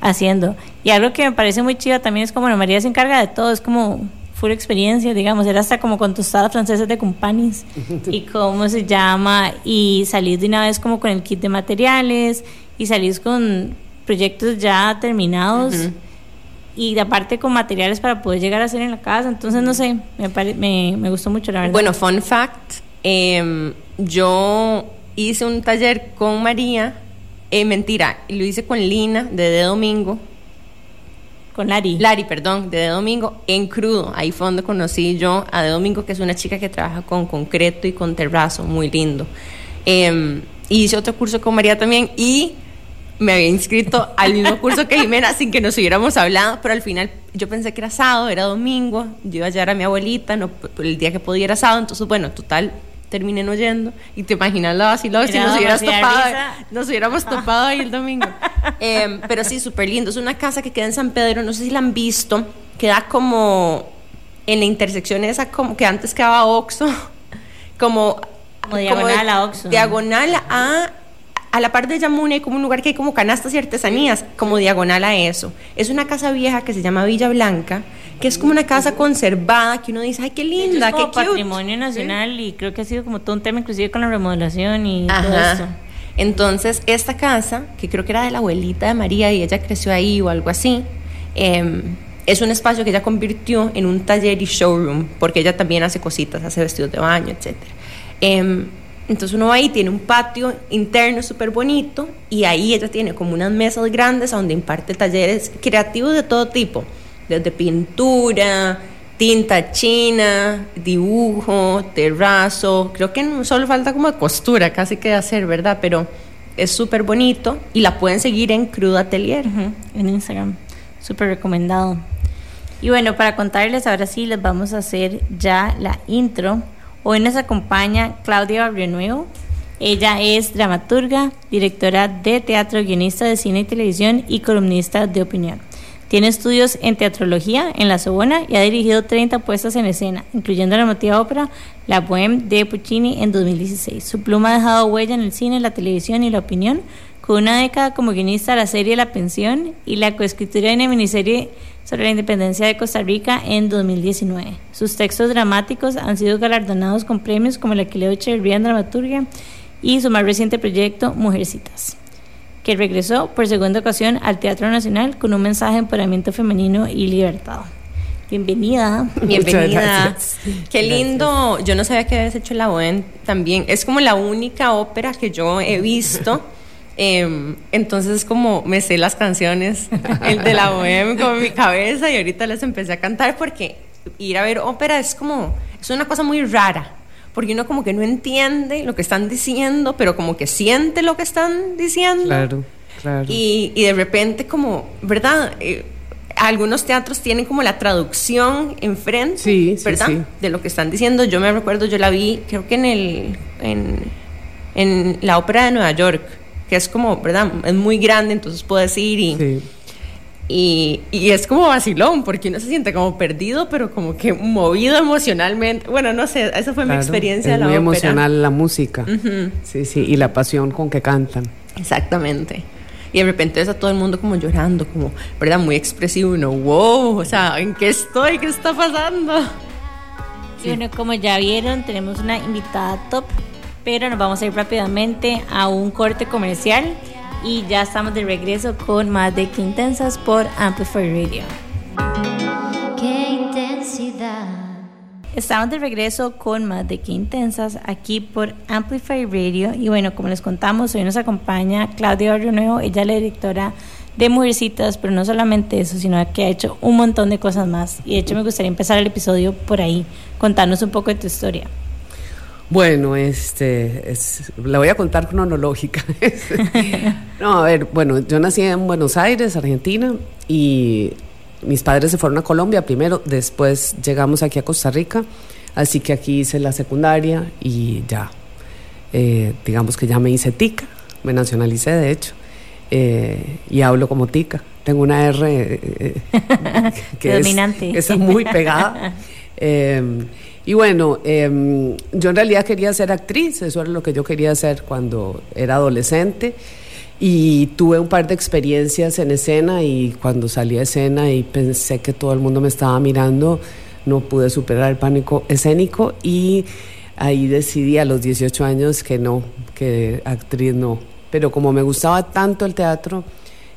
[0.00, 0.56] haciendo.
[0.82, 3.26] Y algo que me parece muy chido también es como la María se encarga de
[3.26, 4.00] todo, es como
[4.32, 7.66] full experiencia, digamos, era hasta como con tostadas francesas de compañías
[8.10, 12.44] y cómo se llama y salir de una vez como con el kit de materiales
[12.78, 13.76] y salir con
[14.06, 15.90] proyectos ya terminados
[16.78, 19.28] y aparte con materiales para poder llegar a hacer en la casa.
[19.28, 21.72] Entonces, no sé, me, me, gustó mucho, la verdad.
[21.72, 24.84] Bueno, fun fact, em, yo
[25.16, 26.94] hice un taller con María,
[27.50, 30.20] eh, mentira, lo hice con Lina de De Domingo.
[31.52, 31.98] Con Lari.
[31.98, 34.12] Lari, perdón, de De Domingo, en crudo.
[34.14, 37.26] Ahí fue donde conocí yo a De Domingo, que es una chica que trabaja con
[37.26, 39.26] concreto y con terrazo, muy lindo.
[39.84, 42.52] Eh, hice otro curso con María también y
[43.18, 46.82] me había inscrito al mismo curso que Jimena sin que nos hubiéramos hablado, pero al
[46.82, 50.36] final yo pensé que era sábado, era domingo, yo iba a llevar a mi abuelita,
[50.36, 52.72] no, el día que podía era sábado, entonces bueno, total,
[53.08, 56.34] terminé no yendo y te imaginas la vacilada si nos hubieras topado,
[56.70, 58.28] nos hubiéramos topado ahí el domingo.
[58.80, 61.64] Em, pero sí, súper lindo, es una casa que queda en San Pedro, no sé
[61.64, 62.46] si la han visto,
[62.78, 63.88] queda como
[64.46, 66.86] en la intersección esa como que antes quedaba Oxo,
[67.78, 68.20] como,
[68.60, 69.68] como diagonal a Oxo.
[69.68, 70.90] Diagonal a
[71.50, 74.24] a la parte de Yamuna hay como un lugar que hay como canastas y artesanías,
[74.36, 75.52] como diagonal a eso.
[75.76, 77.82] Es una casa vieja que se llama Villa Blanca,
[78.20, 81.26] que es como una casa conservada, que uno dice, ay, qué linda, qué cute.
[81.26, 84.86] patrimonio nacional y creo que ha sido como todo un tema inclusive con la remodelación
[84.86, 85.66] y todo eso.
[86.16, 89.92] Entonces, esta casa, que creo que era de la abuelita de María y ella creció
[89.92, 90.82] ahí o algo así,
[91.36, 95.84] em, es un espacio que ella convirtió en un taller y showroom, porque ella también
[95.84, 97.56] hace cositas, hace vestidos de baño, etc.
[99.08, 103.50] Entonces uno ahí, tiene un patio interno súper bonito y ahí ella tiene como unas
[103.50, 106.84] mesas grandes donde imparte talleres creativos de todo tipo,
[107.26, 108.78] desde pintura,
[109.16, 115.78] tinta china, dibujo, terrazo, creo que solo falta como costura casi que hacer, ¿verdad?
[115.80, 116.06] Pero
[116.58, 119.46] es súper bonito y la pueden seguir en Crudo Atelier.
[119.94, 120.54] en Instagram,
[121.00, 121.96] súper recomendado.
[122.82, 126.62] Y bueno, para contarles ahora sí les vamos a hacer ya la intro
[127.10, 129.26] Hoy nos acompaña Claudia Nuevo.
[129.80, 135.58] Ella es dramaturga, directora de teatro, guionista de cine y televisión y columnista de opinión.
[136.08, 140.76] Tiene estudios en teatrología en La Sobona y ha dirigido 30 puestas en escena, incluyendo
[140.76, 141.48] la emotiva ópera
[141.86, 144.04] La Bohème de Puccini en 2016.
[144.04, 146.82] Su pluma ha dejado huella en el cine, la televisión y la opinión
[147.28, 150.88] con una década como guionista de la serie La Pensión y la coescritura de una
[150.88, 151.50] miniserie
[151.84, 154.54] sobre la independencia de Costa Rica en 2019.
[154.72, 159.26] Sus textos dramáticos han sido galardonados con premios como el Aquileo Echeverría en Dramaturgia
[159.82, 161.98] y su más reciente proyecto, Mujercitas,
[162.62, 167.08] que regresó por segunda ocasión al Teatro Nacional con un mensaje de empoderamiento femenino y
[167.08, 167.60] libertad.
[168.30, 169.06] Bienvenida.
[169.20, 170.16] Bienvenida.
[170.70, 171.58] Qué lindo.
[171.62, 173.66] Yo no sabía que habías hecho la OEN también.
[173.68, 176.42] Es como la única ópera que yo he visto.
[177.00, 179.88] Em, entonces como me sé las canciones
[180.26, 183.76] el de la OEM con mi cabeza y ahorita les empecé a cantar porque
[184.18, 186.96] ir a ver ópera es como, es una cosa muy rara
[187.34, 191.16] porque uno como que no entiende lo que están diciendo, pero como que siente lo
[191.16, 192.24] que están diciendo.
[192.24, 192.64] Claro,
[193.00, 193.26] claro.
[193.28, 195.52] Y, y de repente como, ¿verdad?
[195.60, 195.84] Eh,
[196.34, 200.06] algunos teatros tienen como la traducción enfrente, sí, sí, ¿verdad?
[200.06, 200.22] Sí.
[200.40, 201.22] De lo que están diciendo.
[201.22, 203.98] Yo me recuerdo, yo la vi, creo que en el en,
[204.74, 206.22] en la ópera de Nueva York,
[206.68, 207.50] que es como, ¿verdad?
[207.64, 209.60] Es muy grande, entonces puedes ir y, Sí.
[210.48, 214.96] y, y es como vacilón, porque uno se siente como perdido, pero como que movido
[214.98, 215.88] emocionalmente.
[215.88, 217.90] Bueno, no sé, esa fue mi Claro, experiencia es de la muy ópera.
[217.90, 219.04] emocional la música.
[219.64, 221.44] Sí, sí, y la pasión con que cantan.
[221.76, 222.62] Exactamente.
[223.12, 225.58] Y de repente ves a todo el mundo como llorando, como, ¿verdad?
[225.58, 226.32] Muy expresivo.
[226.32, 228.38] Uno, wow, o sea, ¿en qué estoy?
[228.38, 229.32] ¿Qué está pasando?
[230.62, 233.24] Y bueno, como ya vieron, tenemos una invitada top,
[233.90, 236.94] pero nos vamos a ir rápidamente a un corte comercial
[237.42, 241.42] y ya estamos de regreso con más de Que Intensas por Amplify Radio.
[243.00, 244.46] Qué intensidad.
[245.34, 250.28] Estamos de regreso con más de Que Intensas aquí por Amplify Radio y bueno, como
[250.28, 253.72] les contamos, hoy nos acompaña Claudia Barrio Nuevo, ella es la directora
[254.18, 258.00] de Mujercitas, pero no solamente eso, sino que ha hecho un montón de cosas más
[258.04, 260.04] y de hecho me gustaría empezar el episodio por ahí,
[260.36, 261.66] contarnos un poco de tu historia.
[262.70, 266.04] Bueno, este, es- la voy a contar cronológica.
[267.40, 270.14] no, a ver, bueno, yo nací en Buenos Aires, Argentina,
[270.48, 271.12] y
[271.62, 275.24] mis padres se fueron a Colombia primero, después llegamos aquí a Costa Rica,
[275.74, 278.30] así que aquí hice la secundaria y ya,
[279.14, 280.84] eh, digamos que ya me hice tica,
[281.24, 282.34] me nacionalicé de hecho,
[282.90, 284.62] eh, y hablo como tica.
[284.84, 286.14] Tengo una R eh, eh,
[287.18, 287.92] que, es- Dominante.
[287.92, 289.14] que está muy pegada.
[290.68, 294.50] Y bueno, eh, yo en realidad quería ser actriz, eso era lo que yo quería
[294.50, 296.52] hacer cuando era adolescente.
[297.18, 302.00] Y tuve un par de experiencias en escena y cuando salí a escena y pensé
[302.00, 303.58] que todo el mundo me estaba mirando,
[304.04, 306.66] no pude superar el pánico escénico y
[307.16, 309.42] ahí decidí a los 18 años que no,
[309.74, 310.98] que actriz no.
[311.30, 313.24] Pero como me gustaba tanto el teatro,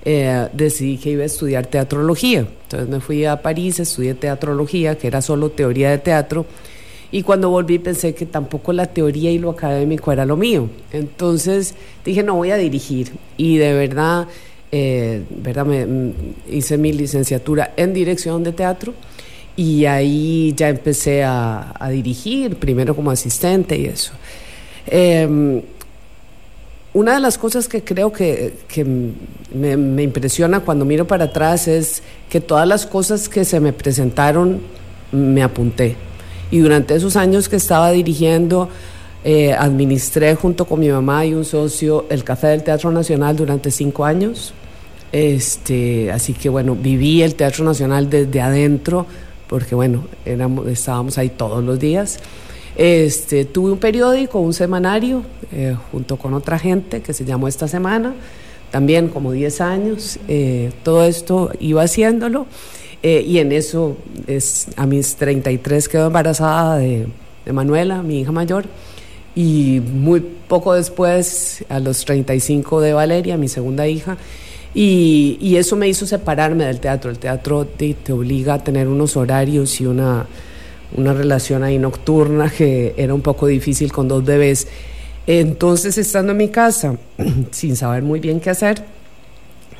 [0.03, 2.45] eh, decidí que iba a estudiar teatrología.
[2.63, 6.45] Entonces me fui a París, estudié teatrología, que era solo teoría de teatro.
[7.11, 10.69] Y cuando volví pensé que tampoco la teoría y lo académico era lo mío.
[10.93, 13.11] Entonces dije, no voy a dirigir.
[13.35, 14.27] Y de verdad,
[14.71, 16.13] eh, verdad me, mm,
[16.49, 18.93] hice mi licenciatura en dirección de teatro.
[19.57, 24.13] Y ahí ya empecé a, dirigir, primero como asistente y eso.
[24.87, 25.61] Em,
[26.93, 28.53] una de las cosas que creo que,
[29.53, 34.61] me impresiona cuando miro para atrás es que todas las cosas que se me presentaron
[35.11, 35.97] me apunté.
[36.51, 38.69] Y durante esos años que estaba dirigiendo,
[39.23, 43.71] eh, administré junto con mi mamá y un socio el Café del Teatro Nacional durante
[43.71, 44.53] cinco años.
[45.11, 49.05] Este, así que bueno, viví el Teatro Nacional desde adentro,
[49.47, 52.19] porque bueno, éramos, estábamos ahí todos los días.
[52.75, 57.67] Este, tuve un periódico, un semanario, eh, junto con otra gente que se llamó Esta
[57.67, 58.13] Semana,
[58.71, 60.19] también como 10 años.
[60.27, 62.47] eh, todo esto iba haciéndolo
[63.03, 67.07] eh, y en eso es, a mis 33 quedó embarazada de,
[67.45, 68.65] de Manuela, mi hija mayor,
[69.35, 74.17] y muy poco después, a los 35 de Valeria, mi segunda hija.
[74.73, 77.11] Y, y eso me hizo separarme del teatro.
[77.11, 80.25] El teatro te, te obliga a tener unos horarios y una,
[80.95, 84.67] una relación ahí nocturna que era un poco difícil con dos bebés.
[85.27, 86.97] Entonces, estando en mi casa,
[87.51, 88.83] sin saber muy bien qué hacer,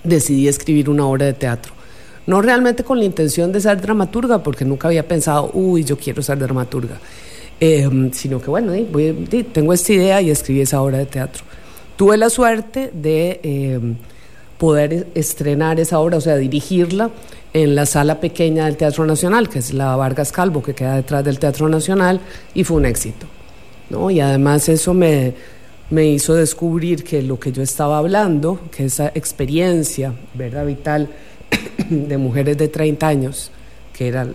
[0.03, 1.80] decidí escribir una obra de teatro.
[2.27, 6.21] No realmente con la intención de ser dramaturga, porque nunca había pensado, uy, yo quiero
[6.21, 6.97] ser dramaturga,
[7.59, 11.43] Eh, sino que bueno, di, voy- tengo esta idea y escribí esa obra de teatro.
[11.95, 13.79] Tuve la suerte de eh,
[14.57, 17.11] poder estrenar esa obra, o sea, dirigirla
[17.53, 21.23] en la sala pequeña del Teatro Nacional, que es la Vargas Calvo, que queda detrás
[21.23, 22.19] del Teatro Nacional,
[22.55, 23.25] y fue un éxito.
[23.89, 24.09] ¿no?
[24.09, 25.33] Y además eso me,
[25.89, 30.65] me hizo descubrir que lo que yo estaba hablando, que esa experiencia ¿verdad?
[30.65, 31.09] vital
[31.89, 33.51] de mujeres de 30 años,
[33.93, 34.27] que era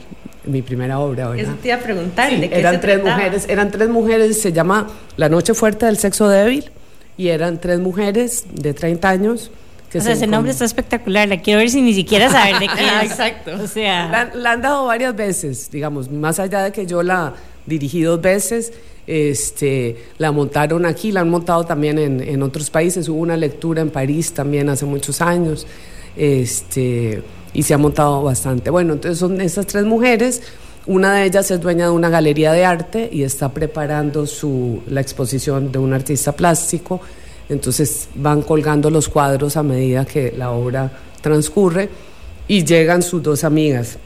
[0.44, 1.44] mi primera obra, ¿verdad?
[1.44, 2.30] Eso te iba a preguntar.
[2.30, 3.16] Sí, ¿de qué eran se tres trataba?
[3.16, 6.70] mujeres, eran tres mujeres, se llama La Noche Fuerte del Sexo Débil.
[7.16, 9.50] y eran tres mujeres de 30 años.
[9.90, 12.66] Que o sea, ese nombre está espectacular, la quiero ver sin ni siquiera saber de
[12.76, 13.10] qué es.
[13.10, 13.52] Exacto.
[13.62, 14.30] O sea...
[14.34, 17.34] La, han dado varias veces, digamos, más allá de que yo la
[17.66, 18.72] dirigí dos veces,
[19.06, 23.80] este, la montaron aquí, la han montado también en, en otros países, hubo una lectura
[23.80, 25.66] en París también hace muchos años,
[26.16, 28.70] este, y se ha montado bastante.
[28.70, 30.42] Bueno, entonces son esas tres mujeres,
[30.86, 35.00] una de ellas es dueña de una galería de arte y está preparando su, la
[35.00, 37.00] exposición de un artista plástico,
[37.48, 41.88] entonces van colgando los cuadros a medida que la obra transcurre
[42.46, 43.98] y llegan sus dos amigas.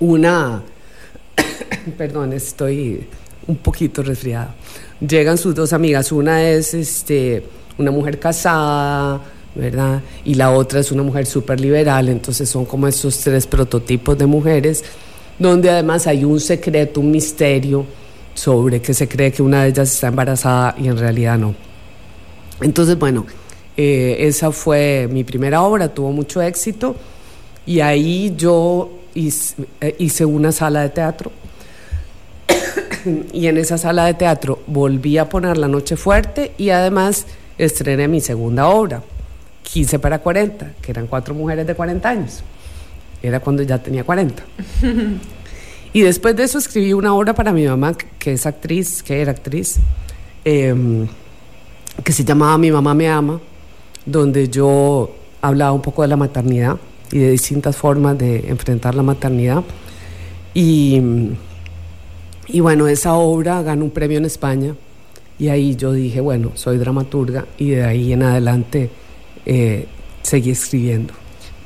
[0.00, 0.62] Una,
[1.96, 3.06] perdón, estoy
[3.46, 4.54] un poquito resfriada.
[5.00, 7.42] Llegan sus dos amigas, una es este,
[7.78, 9.22] una mujer casada,
[10.24, 14.26] Y la otra es una mujer súper liberal, entonces son como esos tres prototipos de
[14.26, 14.84] mujeres,
[15.38, 17.84] donde además hay un secreto, un misterio
[18.34, 21.54] sobre que se cree que una de ellas está embarazada y en realidad no.
[22.60, 23.26] Entonces, bueno,
[23.76, 26.94] eh, esa fue mi primera obra, tuvo mucho éxito
[27.66, 31.32] y ahí yo hice, eh, hice una sala de teatro.
[33.32, 38.08] Y en esa sala de teatro volví a poner La Noche Fuerte y además estrené
[38.08, 39.02] mi segunda obra,
[39.72, 42.42] 15 para 40, que eran cuatro mujeres de 40 años.
[43.22, 44.42] Era cuando ya tenía 40.
[45.92, 49.32] y después de eso escribí una obra para mi mamá, que es actriz, que era
[49.32, 49.78] actriz,
[50.44, 51.06] em,
[52.04, 53.40] que se llamaba Mi mamá me ama,
[54.06, 56.76] donde yo hablaba un poco de la maternidad
[57.10, 59.64] y de distintas formas de enfrentar la maternidad.
[60.54, 61.02] Y
[62.50, 64.74] y bueno, esa obra ganó un premio en España
[65.38, 68.88] y ahí yo dije, bueno, soy dramaturga y de ahí en adelante
[69.48, 69.86] eh,
[70.22, 71.14] seguí escribiendo.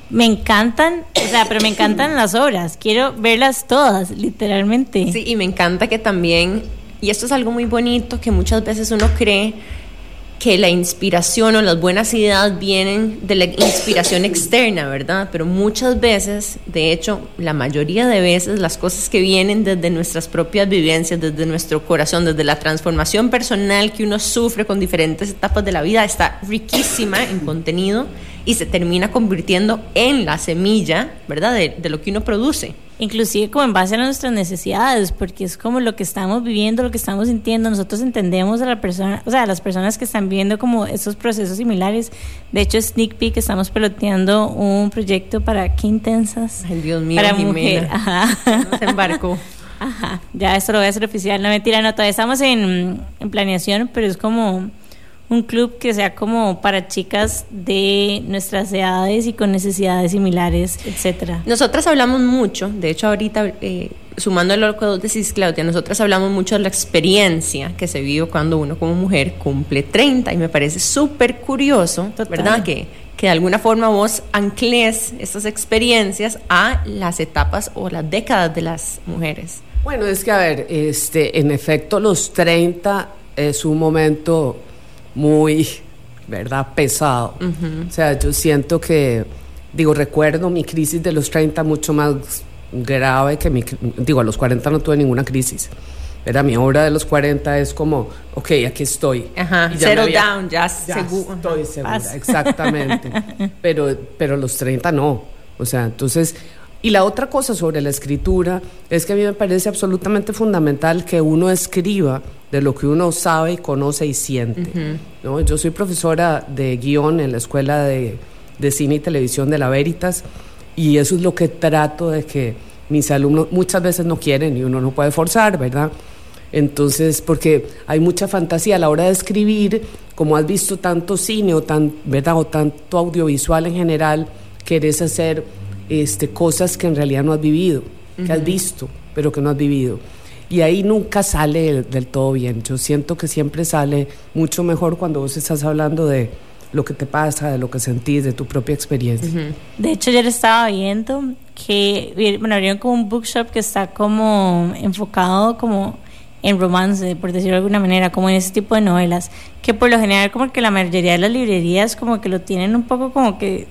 [0.09, 5.13] Me encantan, o sea, pero me encantan las obras, quiero verlas todas, literalmente.
[5.13, 6.63] Sí, y me encanta que también,
[7.01, 9.55] y esto es algo muy bonito, que muchas veces uno cree
[10.43, 15.29] que la inspiración o las buenas ideas vienen de la inspiración externa, ¿verdad?
[15.31, 20.27] Pero muchas veces, de hecho, la mayoría de veces, las cosas que vienen desde nuestras
[20.27, 25.65] propias vivencias, desde nuestro corazón, desde la transformación personal que uno sufre con diferentes etapas
[25.65, 28.09] de la vida, está riquísima en contenido
[28.45, 31.55] y se termina convirtiendo en la semilla, ¿verdad?
[31.55, 35.59] De, de lo que uno produce inclusive como en base a nuestras necesidades, porque es
[35.59, 39.31] como lo que estamos viviendo, lo que estamos sintiendo, nosotros entendemos a la persona, o
[39.31, 42.13] sea, a las personas que están viendo como estos procesos similares.
[42.53, 46.65] De hecho, Sneak Peek estamos peloteando un proyecto para qué intensas.
[46.69, 47.53] Ay, Dios mío, para Jimena.
[47.53, 48.39] mujer, ajá.
[48.81, 49.37] Embarcó.
[49.81, 53.31] Ajá, ya esto lo voy a hacer oficial, no mentira, no, todavía estamos en, en
[53.31, 54.71] planeación, pero es como
[55.33, 61.43] un club que sea como para chicas de nuestras edades y con necesidades similares, etcétera.
[61.47, 66.31] Nosotras hablamos mucho, de hecho ahorita eh, sumando lo que vos decís, Claudia, nosotras hablamos
[66.31, 70.51] mucho de la experiencia que se vive cuando uno como mujer cumple 30 y me
[70.51, 72.29] parece súper curioso, Total.
[72.29, 72.63] ¿verdad?
[72.63, 78.55] Que, que de alguna forma vos ancles estas experiencias a las etapas o las décadas
[78.55, 79.63] de las mujeres.
[79.83, 84.59] Bueno, es que a ver, este, en efecto los 30 es un momento
[85.15, 85.67] muy,
[86.29, 87.35] ¿verdad?, pesado.
[87.89, 89.25] O sea, yo siento que,
[89.73, 92.15] digo, recuerdo mi crisis de los 30 mucho más
[92.73, 93.65] grave que mi,
[93.99, 95.69] digo, a los 40 no tuve ninguna crisis.
[96.25, 99.27] Era mi obra de los 40 es como, ok, aquí estoy.
[99.37, 101.35] Ajá, settle había- down, ya, ya seguro.
[101.35, 102.15] estoy segura, Paz.
[102.15, 103.11] exactamente.
[103.63, 105.25] pero, pero los 30 no.
[105.59, 106.37] O sea, entonces,
[106.81, 111.05] y la otra cosa sobre la escritura es que a mí me parece absolutamente fundamental
[111.05, 114.99] que uno escriba de lo que uno sabe conoce y siente.
[115.23, 115.41] ¿no?
[115.41, 118.19] Yo soy profesora de guion en la Escuela de,
[118.59, 120.23] de Cine y Televisión de la Veritas
[120.77, 122.55] y eso es lo que trato de que
[122.91, 125.91] mis alumnos muchas veces no quieren y uno no puede forzar, ¿verdad?
[126.53, 129.83] Entonces, porque hay mucha fantasía a la hora de escribir,
[130.15, 132.37] como has visto tanto cine o, tan, ¿verdad?
[132.37, 134.27] o tanto audiovisual en general,
[134.67, 135.43] querés hacer
[135.89, 137.83] este, cosas que en realidad no has vivido,
[138.27, 139.99] que has visto, pero que no has vivido.
[140.53, 142.63] Y ahí nunca sale del, todo bien.
[142.63, 146.29] Yo siento que siempre sale mucho mejor cuando vos estás hablando de
[146.75, 149.31] lo que te pasa, de lo que sentís, de tu propia experiencia.
[149.79, 155.57] De hecho, ayer estaba viendo que, bueno, abrieron como un bookshop que está como enfocado
[155.57, 155.97] como
[156.43, 159.31] en romance, por decirlo de alguna manera, como en ese tipo de novelas,
[159.63, 162.77] que por lo general como que la mayoría de las librerías como que lo tienen
[162.77, 163.69] un poco como que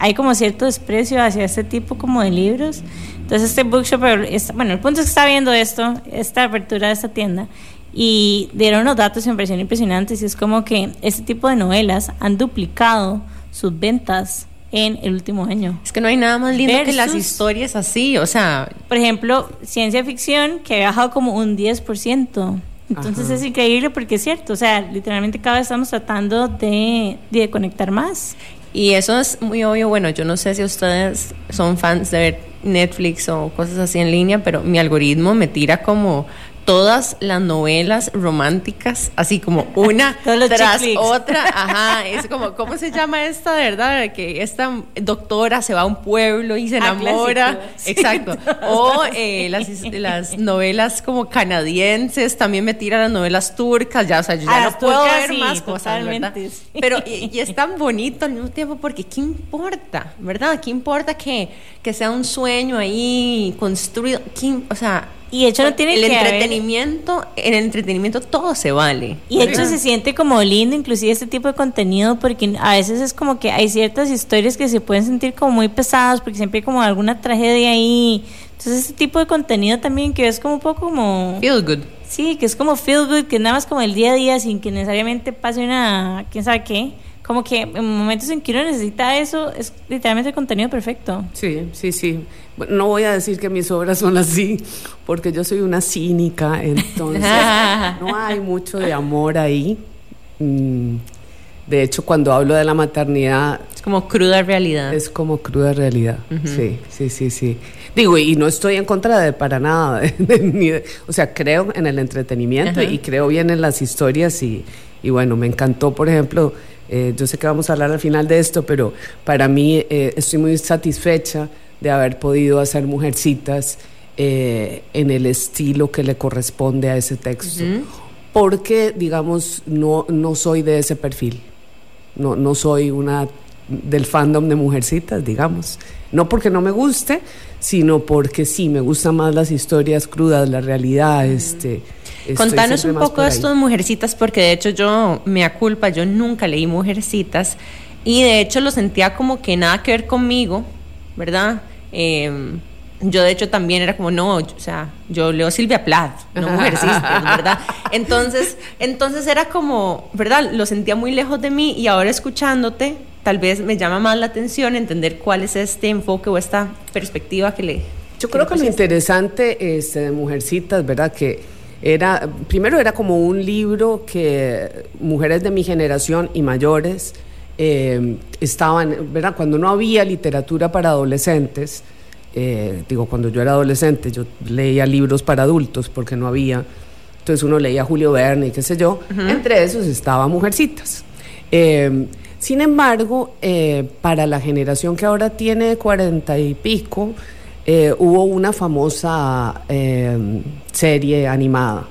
[0.00, 2.82] hay como cierto desprecio hacia este tipo como de libros.
[3.18, 6.94] Entonces este bookshop, es- bueno, el punto es que está viendo esto, esta apertura de
[6.94, 7.46] esta tienda,
[7.92, 12.10] y dieron unos datos me parecieron impresionantes, y es como que este tipo de novelas
[12.18, 13.20] han duplicado
[13.52, 15.78] sus ventas en el último año.
[15.84, 18.96] Es que no hay nada más lindo que las Versus- historias así, o sea, Por
[18.96, 22.60] ejemplo, ciencia ficción que ha bajado como un 10%.
[22.88, 23.34] Entonces Ajá.
[23.34, 27.90] es increíble porque es cierto, o sea, literalmente cada vez estamos tratando de, de conectar
[27.92, 28.36] más.
[28.72, 29.88] Y eso es muy obvio.
[29.88, 34.10] Bueno, yo no sé si ustedes son fans de ver Netflix o cosas así en
[34.10, 36.26] línea, pero mi algoritmo me tira como
[36.64, 41.44] todas las novelas románticas, así como una tras otra.
[41.54, 44.12] Ajá, es como, ¿cómo se llama esta, de verdad?
[44.12, 47.70] Que esta doctora se va a un pueblo y se Ah, enamora.
[47.76, 48.36] Sí, Exacto.
[48.62, 54.22] O eh, las, las novelas como canadienses, también me tira las novelas turcas, ya, o
[54.22, 56.32] sea, yo ya Ah, no puedo ver sí, más cosas, ¿verdad?
[56.34, 56.50] sí.
[56.80, 60.12] Pero y, y es tan bonito al mismo tiempo porque ¿qué importa?
[60.18, 60.60] ¿Verdad?
[60.60, 61.48] ¿Qué importa que,
[61.82, 64.20] que sea un sueño ahí construido?
[64.38, 67.64] ¿Qué im- o sea, Y de hecho no tiene el que haber- entretenimiento, en el
[67.64, 69.16] entretenimiento todo se vale.
[69.28, 73.00] Y de hecho se siente como lindo inclusive este tipo de contenido porque a veces
[73.00, 76.58] es como que hay ciertas historias que se pueden sentir como muy pesadas porque siempre
[76.58, 78.24] hay como alguna tragedia ahí.
[78.58, 81.38] Entonces este tipo de contenido también que es como un poco como...
[81.40, 81.78] Feel good.
[82.08, 84.40] Sí, que es como feel good, que es nada más como el día a día
[84.40, 86.26] sin que necesariamente pase una...
[86.32, 86.92] quién sabe qué.
[87.30, 91.24] Como que en momentos en que uno necesita eso es literalmente el contenido perfecto.
[91.32, 92.24] Sí, sí, sí.
[92.68, 94.56] No voy a decir que mis obras son así,
[95.06, 97.22] porque yo soy una cínica, entonces
[98.00, 99.78] no hay mucho de amor ahí.
[100.40, 100.96] Mm,
[101.68, 104.92] De hecho, cuando hablo de la maternidad, Es como cruda realidad.
[104.92, 106.18] es como cruda realidad.
[106.44, 107.58] Sí, sí, sí, sí.
[107.94, 110.00] Digo, y no estoy en contra de para nada.
[110.00, 112.90] de- de- ni de- o sea, creo en el entretenimiento Ajá.
[112.90, 114.42] y creo bien en las historias.
[114.42, 114.64] Y,
[115.04, 116.52] y bueno, me encantó, por ejemplo,
[116.90, 118.92] eh, yo sé que vamos a hablar al final de esto, pero
[119.24, 121.48] para mí eh, estoy muy satisfecha
[121.80, 123.78] de haber podido hacer mujercitas
[124.16, 127.64] eh, en el estilo que le corresponde a ese texto.
[128.32, 131.40] Porque, digamos, no, no soy de ese perfil
[132.16, 133.28] no, no soy una
[133.68, 135.78] del fandom de mujercitas, digamos.
[136.12, 137.20] No porque no me guste,
[137.60, 141.26] sino porque sí, me gustan más las historias crudas, la realidad.
[141.26, 141.82] Este,
[142.20, 143.32] estoy Contanos un poco de ahí.
[143.32, 147.56] esto de Mujercitas, porque de hecho yo, me culpa, yo nunca leí Mujercitas
[148.04, 150.64] y de hecho lo sentía como que nada que ver conmigo,
[151.16, 151.62] ¿verdad?
[151.92, 152.58] Eh,
[153.00, 157.02] yo de hecho también era como, no, o sea, yo leo Silvia Plath, no Mujercitas,
[157.24, 157.58] ¿verdad?
[157.92, 160.50] Entonces, entonces era como, ¿verdad?
[160.52, 164.26] Lo sentía muy lejos de mí y ahora escuchándote, tal vez me llama más la
[164.26, 167.82] atención entender cuál es este enfoque o esta perspectiva que le...
[168.18, 171.12] Yo creo que lo interesante este, de Mujercitas, ¿verdad?
[171.12, 171.40] Que
[171.82, 177.14] era, primero era como un libro que mujeres de mi generación y mayores
[177.56, 179.34] eh, estaban, ¿verdad?
[179.34, 181.82] Cuando no había literatura para adolescentes,
[182.34, 186.64] eh, digo, cuando yo era adolescente, yo leía libros para adultos porque no había.
[187.18, 189.00] Entonces uno leía Julio Verne y qué sé yo.
[189.28, 191.04] Entre esos estaba Mujercitas.
[191.50, 192.06] Eh,
[192.40, 197.12] sin embargo, eh, para la generación que ahora tiene cuarenta y pico,
[197.66, 201.86] eh, hubo una famosa eh, serie animada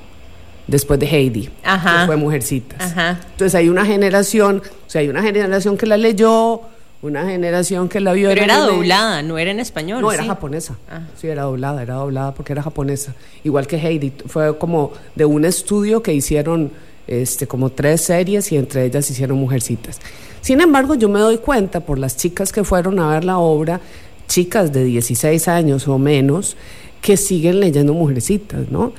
[0.66, 2.00] después de Heidi, Ajá.
[2.00, 2.80] que fue Mujercitas.
[2.80, 3.20] Ajá.
[3.30, 6.62] Entonces hay una generación, o sea, hay una generación que la leyó,
[7.02, 8.28] una generación que la vio.
[8.28, 10.02] Pero era doblada, no era en español.
[10.02, 10.76] No, era japonesa.
[10.90, 11.02] Ah.
[11.16, 13.14] Sí, era doblada, era doblada porque era japonesa.
[13.44, 14.12] Igual que Heidi.
[14.26, 16.72] Fue como de un estudio que hicieron
[17.06, 20.00] este, como tres series y entre ellas hicieron Mujercitas.
[20.40, 23.80] Sin embargo, yo me doy cuenta por las chicas que fueron a ver la obra,
[24.28, 26.56] chicas de 16 años o menos,
[27.00, 28.92] que siguen leyendo Mujercitas, ¿no?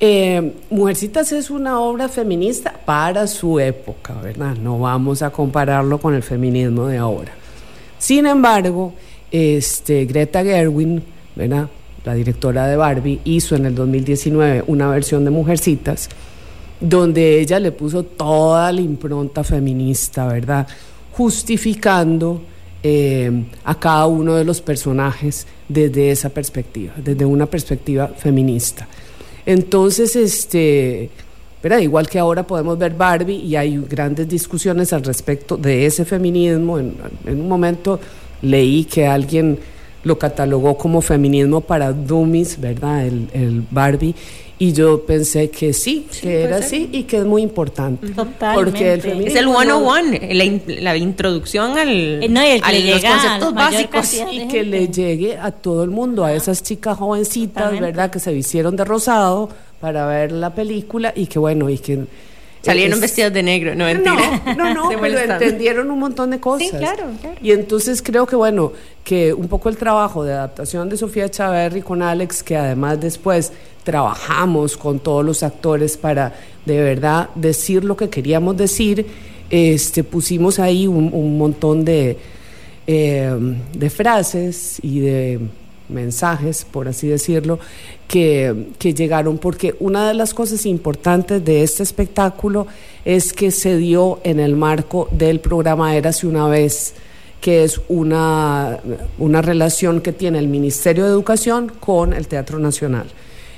[0.00, 4.56] Eh, Mujercitas es una obra feminista para su época, ¿verdad?
[4.56, 7.32] No vamos a compararlo con el feminismo de ahora.
[7.98, 8.92] Sin embargo,
[9.30, 11.02] este, Greta Gerwin,
[11.36, 11.68] ¿verdad?
[12.04, 16.08] la directora de Barbie, hizo en el 2019 una versión de Mujercitas
[16.84, 20.66] donde ella le puso toda la impronta feminista, ¿verdad?
[21.12, 22.42] Justificando
[22.82, 28.86] eh, a cada uno de los personajes desde esa perspectiva, desde una perspectiva feminista.
[29.46, 31.08] Entonces, este,
[31.62, 31.78] ¿verdad?
[31.78, 36.78] igual que ahora podemos ver Barbie y hay grandes discusiones al respecto de ese feminismo.
[36.78, 37.98] En, en un momento
[38.42, 39.58] leí que alguien
[40.04, 43.06] lo catalogó como feminismo para dummies, ¿verdad?
[43.06, 44.14] El, el Barbie.
[44.56, 48.06] Y yo pensé que sí, que era así y que es muy importante.
[48.10, 48.54] Totalmente.
[48.54, 52.50] Porque el Es feminismo el no- 101, la, in- la introducción al, Eh, no, y
[52.50, 54.14] el que a le los llega a la conceptos básicos.
[54.32, 57.86] y que le llegue a todo el mundo, a esas chicas jovencitas, Totalmente.
[57.86, 58.10] ¿verdad?
[58.10, 59.48] Que se vistieron de rosado
[59.80, 62.04] para ver la película y que bueno, y que...
[62.64, 64.42] Salieron es- vestidas de negro, no mentira.
[64.56, 66.68] No, no, no, pero entendieron un montón de cosas.
[66.70, 67.36] Sí, claro, claro.
[67.42, 68.72] Y entonces creo que, bueno,
[69.04, 73.52] que un poco el trabajo de adaptación de Sofía Chaverri con Alex, que además después
[73.84, 76.32] trabajamos con todos los actores para
[76.64, 79.06] de verdad decir lo que queríamos decir,
[79.50, 82.16] este, pusimos ahí un, un montón de,
[82.86, 83.30] eh,
[83.76, 85.40] de frases y de
[85.88, 87.58] mensajes, por así decirlo,
[88.08, 92.66] que, que, llegaron, porque una de las cosas importantes de este espectáculo
[93.04, 96.94] es que se dio en el marco del programa Érase una vez,
[97.40, 98.80] que es una,
[99.18, 103.06] una relación que tiene el Ministerio de Educación con el Teatro Nacional.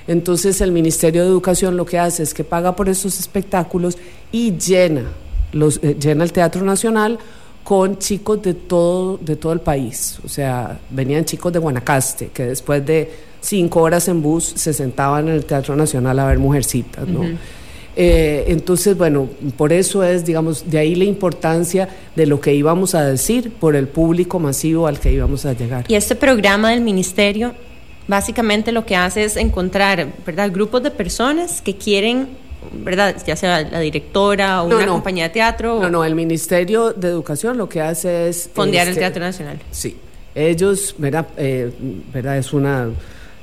[0.08, 3.98] Entonces el Ministerio de Educación lo que hace es que paga por esos espectáculos
[4.32, 5.04] y llena,
[5.52, 7.18] los, eh, llena el Teatro Nacional
[7.66, 10.20] con chicos de todo, de todo el país.
[10.24, 13.10] O sea, venían chicos de Guanacaste, que después de
[13.40, 17.24] cinco horas en bus se sentaban en el Teatro Nacional a ver mujercitas, ¿no?
[17.96, 22.94] eh, entonces, bueno, por eso es, digamos, de ahí la importancia de lo que íbamos
[22.94, 25.86] a decir por el público masivo al que íbamos a llegar.
[25.88, 27.52] Y este programa del ministerio
[28.06, 32.28] básicamente lo que hace es encontrar, ¿verdad?, grupos de personas que quieren
[32.72, 33.16] ¿verdad?
[33.26, 35.80] Ya sea la directora o una compañía de teatro.
[35.80, 38.50] No, no, el Ministerio de Educación lo que hace es...
[38.52, 39.58] Fondear el este, Teatro Nacional.
[39.70, 39.96] Sí,
[40.34, 41.26] ellos, ¿verdad?
[41.36, 41.72] Eh,
[42.12, 42.38] ¿verdad?
[42.38, 42.90] Es una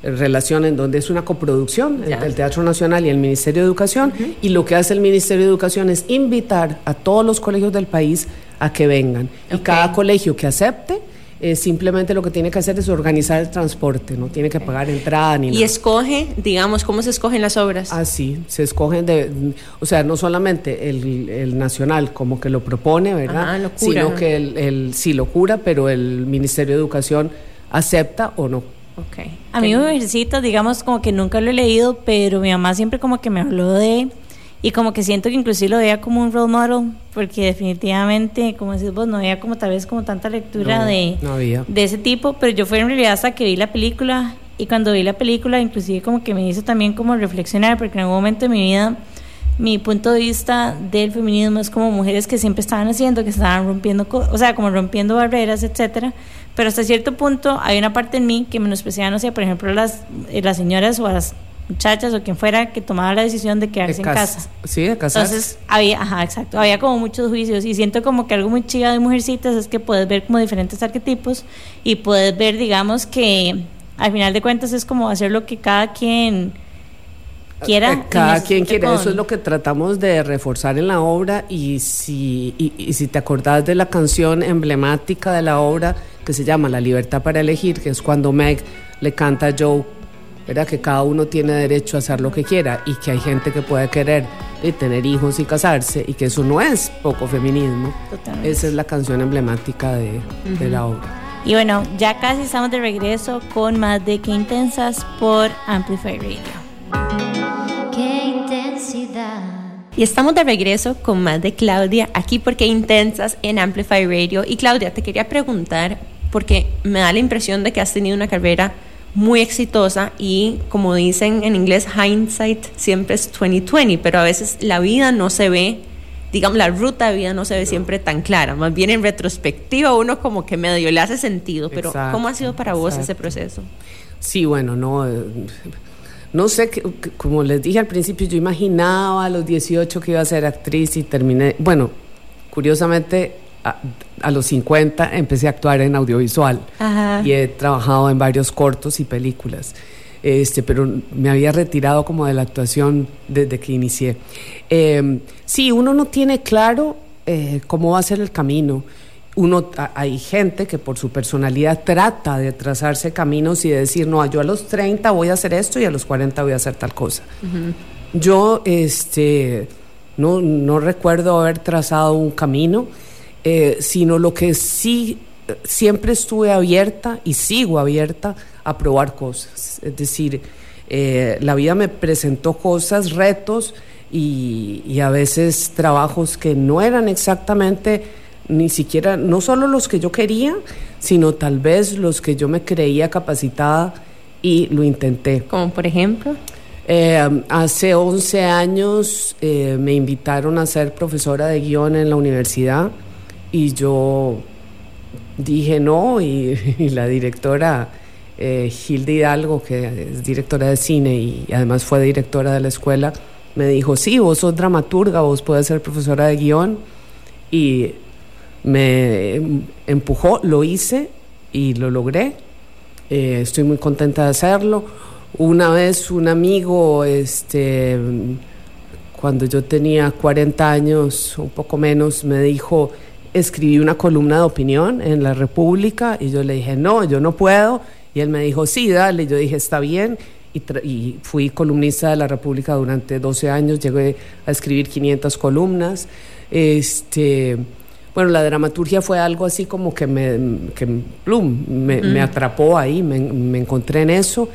[0.04, 4.14] relación en donde es una coproducción entre el Teatro Nacional y el Ministerio de Educación
[4.42, 7.88] y lo que hace el Ministerio de Educación es invitar a todos los colegios del
[7.88, 8.28] país
[8.60, 11.00] a que vengan y cada colegio que acepte
[11.44, 14.90] eh, simplemente lo que tiene que hacer es organizar el transporte, no tiene que pagar
[14.90, 15.60] entrada ni y nada.
[15.60, 17.92] Y escoge, digamos, ¿cómo se escogen las obras?
[17.92, 19.30] Ah, sí, se escogen de,
[19.82, 23.62] o sea, no solamente el, el nacional como que lo propone, ¿verdad?
[23.66, 27.30] Ah, Sino que el, el, sí lo cura, pero el Ministerio de Educación
[27.72, 28.64] acepta o no.
[29.10, 29.38] Okay.
[29.52, 33.20] A mí Mujercitas, digamos, como que nunca lo he leído, pero mi mamá siempre como
[33.20, 34.08] que me habló de
[34.64, 38.72] y como que siento que inclusive lo veía como un role model, porque definitivamente, como
[38.72, 41.18] decís vos, no había como tal vez como tanta lectura de,
[41.68, 44.94] de ese tipo, pero yo fue en realidad hasta que vi la película, y cuando
[44.94, 48.46] vi la película inclusive como que me hizo también como reflexionar, porque en algún momento
[48.46, 48.96] de mi vida
[49.58, 53.68] mi punto de vista del feminismo es como mujeres que siempre estaban haciendo, que estaban
[53.68, 56.14] rompiendo, o sea, como rompiendo barreras, etcétera,
[56.56, 59.74] pero hasta cierto punto hay una parte en mí que menospreciaba, no sé, por ejemplo,
[59.74, 61.36] las, eh, las señoras o las
[61.70, 64.50] muchachas o quien fuera que tomaba la decisión de quedarse en casa.
[64.64, 65.36] Sí, de casarse.
[65.36, 68.92] Entonces, había, ajá, exacto, había como muchos juicios y siento como que algo muy chido
[68.92, 71.46] de Mujercitas es que puedes ver como diferentes arquetipos
[71.84, 73.64] y puedes ver, digamos, que
[73.98, 76.54] al final de cuentas es como hacer lo que cada quien
[77.62, 77.94] quiera.
[77.94, 81.80] Eh, cada quien quiere, eso es lo que tratamos de reforzar en la obra y
[81.80, 85.96] si, y, y si te acordás de la canción emblemática de la obra
[86.26, 88.64] que se llama La libertad para elegir, que es cuando Meg
[89.02, 89.84] le canta a Joe
[90.48, 90.68] ¿verdad?
[90.68, 93.62] que cada uno tiene derecho a hacer lo que quiera y que hay gente que
[93.62, 94.26] puede querer
[94.62, 97.94] y tener hijos y casarse y que eso no es poco feminismo.
[98.10, 98.50] Totalmente.
[98.50, 100.58] Esa es la canción emblemática de, uh -huh.
[100.58, 101.42] de, la obra.
[101.46, 106.38] Y bueno, ya casi estamos de regreso con más de Qué Intensas por Amplify Radio.
[107.94, 109.42] Qué intensidad.
[109.96, 114.44] Y estamos de regreso con más de Claudia aquí porque Intensas en Amplify Radio.
[114.48, 116.00] Y Claudia, te quería preguntar,
[116.32, 118.74] porque me da la impresión de que has tenido una carrera
[119.16, 124.80] muy exitosa y como dicen en inglés, hindsight siempre es 2020, pero a veces la
[124.80, 125.82] vida no se ve,
[126.32, 129.96] digamos, la ruta de vida no se ve siempre tan clara, más bien en retrospectiva
[129.96, 133.16] uno como que medio le hace sentido, pero exacto, ¿cómo ha sido para vos ese
[133.16, 133.62] proceso?
[134.20, 135.06] Sí, bueno, no...
[136.32, 136.72] No sé,
[137.16, 140.98] como les dije al principio, yo imaginaba a los 18 que iba a ser actriz
[140.98, 141.92] y terminé, bueno,
[142.50, 143.78] curiosamente a,
[144.22, 147.22] a, los 50 empecé a actuar en audiovisual Ajá.
[147.24, 149.74] y he trabajado en varios cortos y películas.
[150.24, 154.16] Este, pero me había retirado como de la actuación desde que inicié.
[154.70, 156.96] Eh, sí, uno no tiene claro
[157.26, 158.84] eh, cómo va a ser el camino.
[159.36, 164.26] Uno, hay gente que por su personalidad trata de trazarse caminos y de decir, no,
[164.26, 166.76] yo a los 30 voy a hacer esto y a los 40 voy a hacer
[166.76, 167.24] tal cosa.
[167.42, 167.74] Uh -huh.
[168.14, 169.68] Yo este,
[170.18, 172.88] no, no recuerdo haber trazado un camino
[173.44, 175.20] eh, sino lo que sí
[175.64, 179.80] siempre estuve abierta y sigo abierta a probar cosas.
[179.82, 180.42] Es decir,
[180.90, 183.74] eh, la vida me presentó cosas, retos
[184.12, 188.04] y, y, a veces trabajos que no eran exactamente
[188.48, 190.56] ni siquiera, no solo los que yo quería,
[191.00, 193.94] sino tal vez los que yo me creía capacitada
[194.42, 195.44] y lo intenté.
[195.44, 196.36] Como por ejemplo.
[196.86, 202.92] Eh, hace 11 años eh, me invitaron a ser profesora de guion en la universidad
[203.54, 204.42] y yo
[205.38, 207.88] dije no y, y la directora
[208.38, 213.14] eh, Hilda Hidalgo, que es directora de cine y además fue directora de la escuela,
[213.56, 216.80] me dijo, sí, vos sos dramaturga, vos puedes ser profesora de guion
[217.52, 217.92] y
[218.64, 221.10] me empujó, lo hice
[221.52, 222.34] y lo logré.
[223.10, 224.84] Eh, estoy muy contenta de hacerlo.
[225.38, 227.98] Una vez un amigo, este,
[229.20, 232.92] cuando yo tenía 40 años, un poco menos, me dijo,
[233.34, 237.34] escribí una columna de opinión en la República y yo le dije, no, yo no
[237.34, 237.82] puedo
[238.14, 239.26] Y él me dijo, sí, dale.
[239.28, 240.18] Yo dije, está bien.
[240.54, 244.16] Y, y, fui columnista de la República durante 12 años, llegué
[244.46, 246.08] a escribir 500 columnas.
[246.52, 247.58] Este,
[248.14, 250.88] bueno, la dramaturgia fue algo así como que me, que,
[251.24, 254.48] plum, me, me atrapó ahí, me, me, encontré en eso.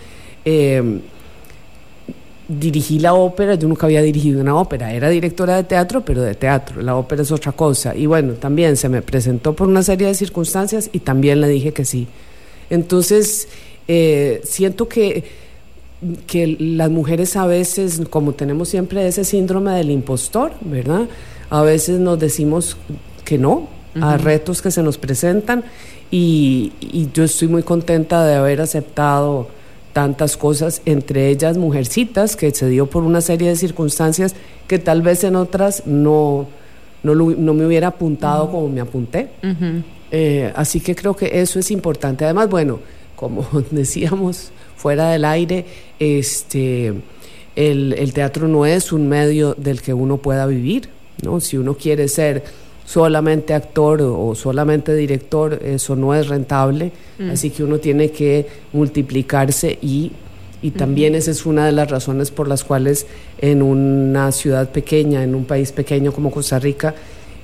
[0.45, 1.01] Eh,
[2.49, 6.35] dirigí la ópera, yo nunca había dirigido una ópera, era directora de teatro, pero de
[6.35, 7.95] teatro, la ópera es otra cosa.
[7.95, 11.73] Y bueno, también se me presentó por una serie de circunstancias y también le dije
[11.73, 12.09] que sí.
[12.71, 13.49] Entonces,
[13.87, 15.25] eh, siento que,
[16.27, 21.07] que las mujeres a veces, como tenemos siempre ese síndrome del impostor, ¿verdad?
[21.51, 22.79] A veces nos decimos
[23.25, 23.69] que no
[24.01, 25.65] a retos que se nos presentan
[26.11, 29.49] y, y yo estoy muy contenta de haber aceptado
[29.93, 34.35] tantas cosas, entre ellas Mujercitas, que se dio por una serie de circunstancias
[34.67, 36.47] que tal vez en otras no,
[37.03, 39.29] no, no me hubiera apuntado como me apunté.
[40.11, 42.25] eh, así que creo que eso es importante.
[42.25, 42.81] Además, bueno,
[43.17, 45.67] como decíamos fuera del aire,
[45.99, 46.95] este,
[47.57, 50.89] el, el, teatro no es un medio del que uno pueda vivir.
[51.23, 51.41] ¿no?
[51.41, 52.45] Si uno quiere ser
[52.89, 57.31] solamente actor o, solamente director, eso no es rentable, mm.
[57.33, 60.13] así que uno tiene que multiplicarse y,
[60.63, 63.07] y también esa es una de las razones por las cuales
[63.43, 66.95] en una ciudad pequeña, en un país pequeño como Costa Rica,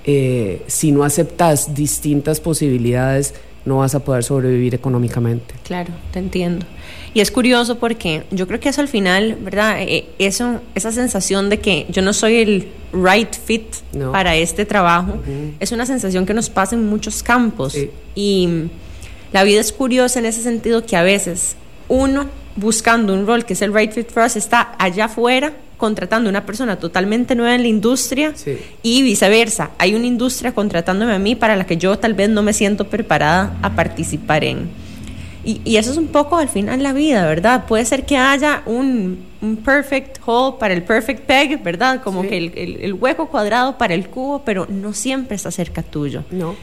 [0.07, 3.35] eh, si no aceptas distintas posibilidades,
[3.65, 5.55] no vas a poder sobrevivir económicamente.
[5.65, 6.67] Claro, te entiendo.
[7.15, 9.77] Y es curioso porque yo creo que eso al final, ¿verdad?
[9.81, 14.13] Eh, eso, esa sensación de que yo no soy el right fit no.
[14.13, 15.53] para este trabajo, uh -huh.
[15.61, 17.73] es una sensación que nos pasa en muchos campos.
[17.73, 17.91] Sí.
[18.15, 18.49] Y
[19.33, 21.57] la vida es curiosa en ese sentido que a veces
[21.89, 26.29] uno buscando un rol que es el right fit for us está allá afuera contratando
[26.29, 28.59] a una persona totalmente nueva en la industria sí.
[28.83, 29.71] y viceversa.
[29.79, 32.89] Hay una industria contratándome a mí para la que yo tal vez no me siento
[32.89, 34.69] preparada a participar en.
[35.45, 37.67] Y, y, eso es un poco al final la vida, ¿verdad?
[37.67, 42.03] Puede ser que haya un, un perfect hole para el perfect peg, ¿verdad?
[42.03, 42.29] Como sí.
[42.29, 46.25] que el, el, el, hueco cuadrado para el cubo, pero no siempre está cerca tuyo.
[46.31, 46.57] No.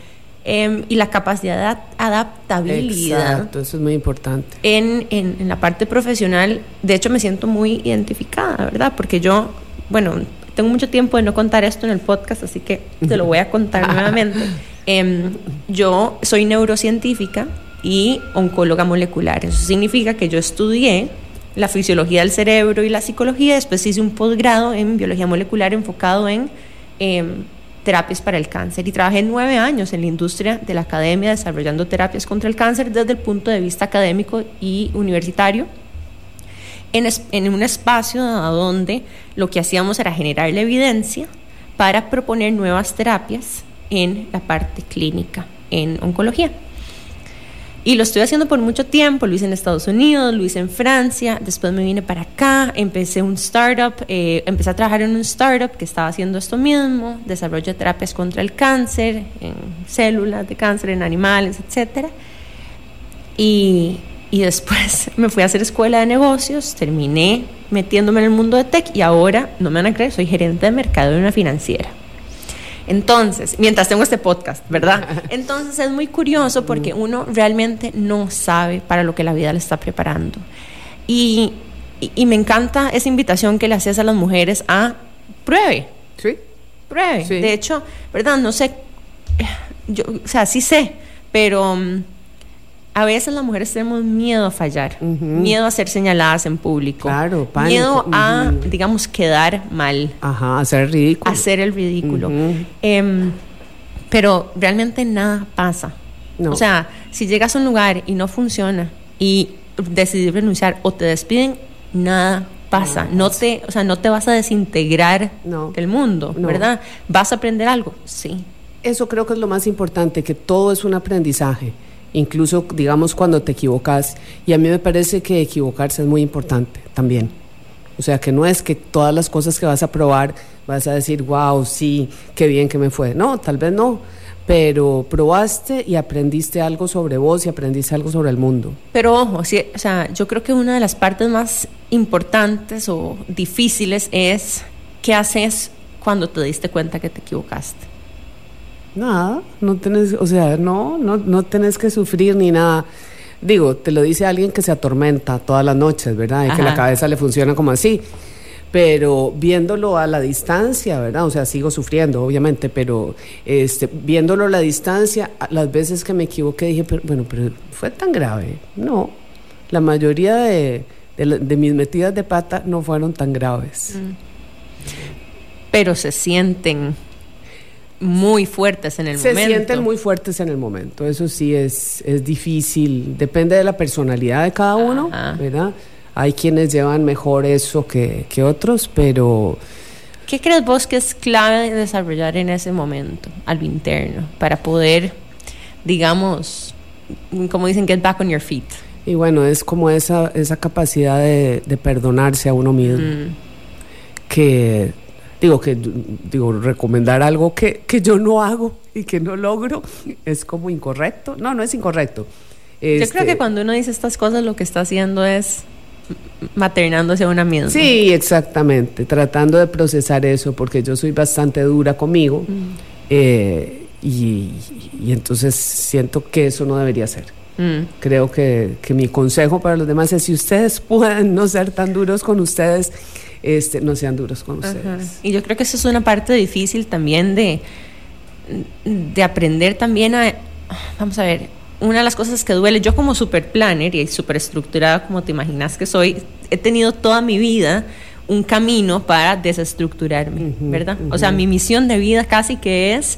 [0.43, 3.31] Eh, y la capacidad de adaptabilidad.
[3.31, 4.57] Exacto, eso es muy importante.
[4.63, 8.93] En, en, en la parte profesional, de hecho, me siento muy identificada, ¿verdad?
[8.97, 9.51] Porque yo,
[9.89, 10.15] bueno,
[10.55, 13.37] tengo mucho tiempo de no contar esto en el podcast, así que te lo voy
[13.37, 14.39] a contar nuevamente.
[14.87, 15.29] Eh,
[15.67, 17.47] yo soy neurocientífica
[17.83, 19.45] y oncóloga molecular.
[19.45, 21.09] Eso significa que yo estudié
[21.55, 26.29] la fisiología del cerebro y la psicología, después hice un posgrado en biología molecular enfocado
[26.29, 26.49] en
[26.99, 27.23] eh,
[27.83, 31.87] terapias para el cáncer y trabajé nueve años en la industria de la academia desarrollando
[31.87, 35.67] terapias contra el cáncer desde el punto de vista académico y universitario.
[36.93, 39.03] En, en un espacio donde
[39.35, 41.27] lo que hacíamos era generar la evidencia
[41.77, 46.51] para proponer nuevas terapias en la parte clínica en oncología.
[47.83, 50.69] Y lo estoy haciendo por mucho tiempo, lo hice en Estados Unidos, lo hice en
[50.69, 55.21] Francia, después me vine para acá, empecé un startup, eh, empecé a trabajar en un
[55.21, 59.55] startup que estaba haciendo esto mismo, desarrollo de terapias contra el cáncer, en
[59.87, 62.09] células de cáncer, en animales, etc.
[63.35, 63.97] Y,
[64.29, 68.63] y después me fui a hacer escuela de negocios, terminé metiéndome en el mundo de
[68.65, 71.89] tech y ahora, no me van a creer, soy gerente de mercado de una financiera.
[72.87, 75.23] Entonces, mientras tengo este podcast, ¿verdad?
[75.29, 79.59] Entonces es muy curioso porque uno realmente no sabe para lo que la vida le
[79.59, 80.39] está preparando.
[81.07, 81.53] Y,
[81.99, 84.95] y, y me encanta esa invitación que le haces a las mujeres a
[85.45, 85.87] pruebe.
[86.17, 86.37] Sí.
[86.87, 87.25] Pruebe.
[87.25, 87.35] Sí.
[87.35, 88.37] De hecho, ¿verdad?
[88.37, 88.71] No sé,
[89.87, 90.93] yo, o sea, sí sé,
[91.31, 92.03] pero um,
[92.93, 95.19] a veces las mujeres tenemos miedo a fallar, uh -huh.
[95.19, 97.69] miedo a ser señaladas en público, claro, pánico.
[97.69, 98.69] miedo a, uh -huh.
[98.69, 102.27] digamos, quedar mal, Ajá, hacer ridículo, hacer el ridículo.
[102.27, 102.65] Uh -huh.
[102.81, 103.31] eh,
[104.09, 105.93] pero realmente nada pasa.
[106.37, 106.51] No.
[106.51, 108.89] O sea, si llegas a un lugar y no funciona
[109.19, 111.55] y decides renunciar o te despiden,
[111.93, 113.05] nada pasa.
[113.05, 115.71] No, no te, o sea, no te vas a desintegrar no.
[115.71, 116.33] del mundo.
[116.37, 116.81] ¿verdad?
[117.07, 117.93] ¿Vas a aprender algo?
[118.03, 118.43] Sí.
[118.83, 121.73] Eso creo que es lo más importante, que todo es un aprendizaje
[122.13, 126.81] incluso digamos cuando te equivocas y a mí me parece que equivocarse es muy importante
[126.93, 127.29] también.
[127.97, 130.33] O sea que no es que todas las cosas que vas a probar
[130.65, 133.99] vas a decir wow sí qué bien que me fue no tal vez no
[134.47, 138.73] pero probaste y aprendiste algo sobre vos y aprendiste algo sobre el mundo.
[138.91, 139.43] Pero ojo o
[139.77, 144.63] sea yo creo que una de las partes más importantes o difíciles es
[145.01, 145.71] qué haces
[146.03, 147.90] cuando te diste cuenta que te equivocaste
[148.95, 152.85] Nada, no tenés, o sea, no, no, no tenés que sufrir ni nada.
[153.41, 156.45] Digo, te lo dice alguien que se atormenta todas las noches, ¿verdad?
[156.45, 156.57] Y Ajá.
[156.57, 158.01] que la cabeza le funciona como así.
[158.71, 161.25] Pero viéndolo a la distancia, ¿verdad?
[161.25, 163.15] O sea, sigo sufriendo, obviamente, pero
[163.45, 167.91] este, viéndolo a la distancia, las veces que me equivoqué dije, pero, bueno, pero fue
[167.91, 168.59] tan grave.
[168.75, 169.09] No.
[169.71, 170.85] la mayoría de,
[171.17, 173.95] de, mis metidas de pata no fueron tan graves.
[173.95, 174.11] Mm.
[175.71, 176.95] Pero se sienten
[178.01, 179.39] muy fuertes en el momento.
[179.39, 183.77] Se sienten muy fuertes en el momento, eso sí es, es difícil, depende de la
[183.77, 185.71] personalidad de cada uno, ¿verdad?
[186.13, 189.57] Hay quienes llevan mejor eso que, que otros, pero...
[190.27, 195.13] ¿Qué crees vos que es clave desarrollar en ese momento, al interno, para poder,
[195.85, 196.73] digamos,
[197.49, 198.63] como dicen, get back on your feet?
[199.05, 203.05] Y bueno, es como esa, esa capacidad de, perdonarse a uno mismo.
[203.05, 203.35] Mm.
[204.27, 204.93] Que
[205.41, 209.81] digo que digo recomendar algo que, yo no hago y que no logro
[210.23, 211.35] es como incorrecto.
[211.37, 212.27] No, no es incorrecto.
[212.81, 215.63] Yo creo que este cuando uno dice estas cosas lo que está haciendo es
[216.55, 217.69] maternándose a una misma.
[217.69, 222.63] Sí, exactamente, tratando de procesar eso porque yo soy bastante dura conmigo mm.
[223.09, 224.49] eh, y,
[225.07, 227.25] entonces siento que eso no debería ser.
[227.57, 227.85] Mm.
[227.99, 231.93] Creo que, que mi consejo para los demás es si ustedes pueden no ser tan
[231.93, 232.91] duros con ustedes,
[233.43, 235.19] este, no sean duros con ustedes.
[235.23, 237.61] Y yo creo que eso es una parte difícil también de,
[238.85, 240.33] de aprender también a,
[240.99, 244.35] vamos a ver, una de las cosas que duele, yo como super planner y super
[244.35, 246.17] estructurada como te imaginas que soy,
[246.49, 247.85] he tenido toda mi vida
[248.27, 250.97] un camino para desestructurarme, ¿verdad?
[251.09, 253.17] O sea, mi misión de vida casi que es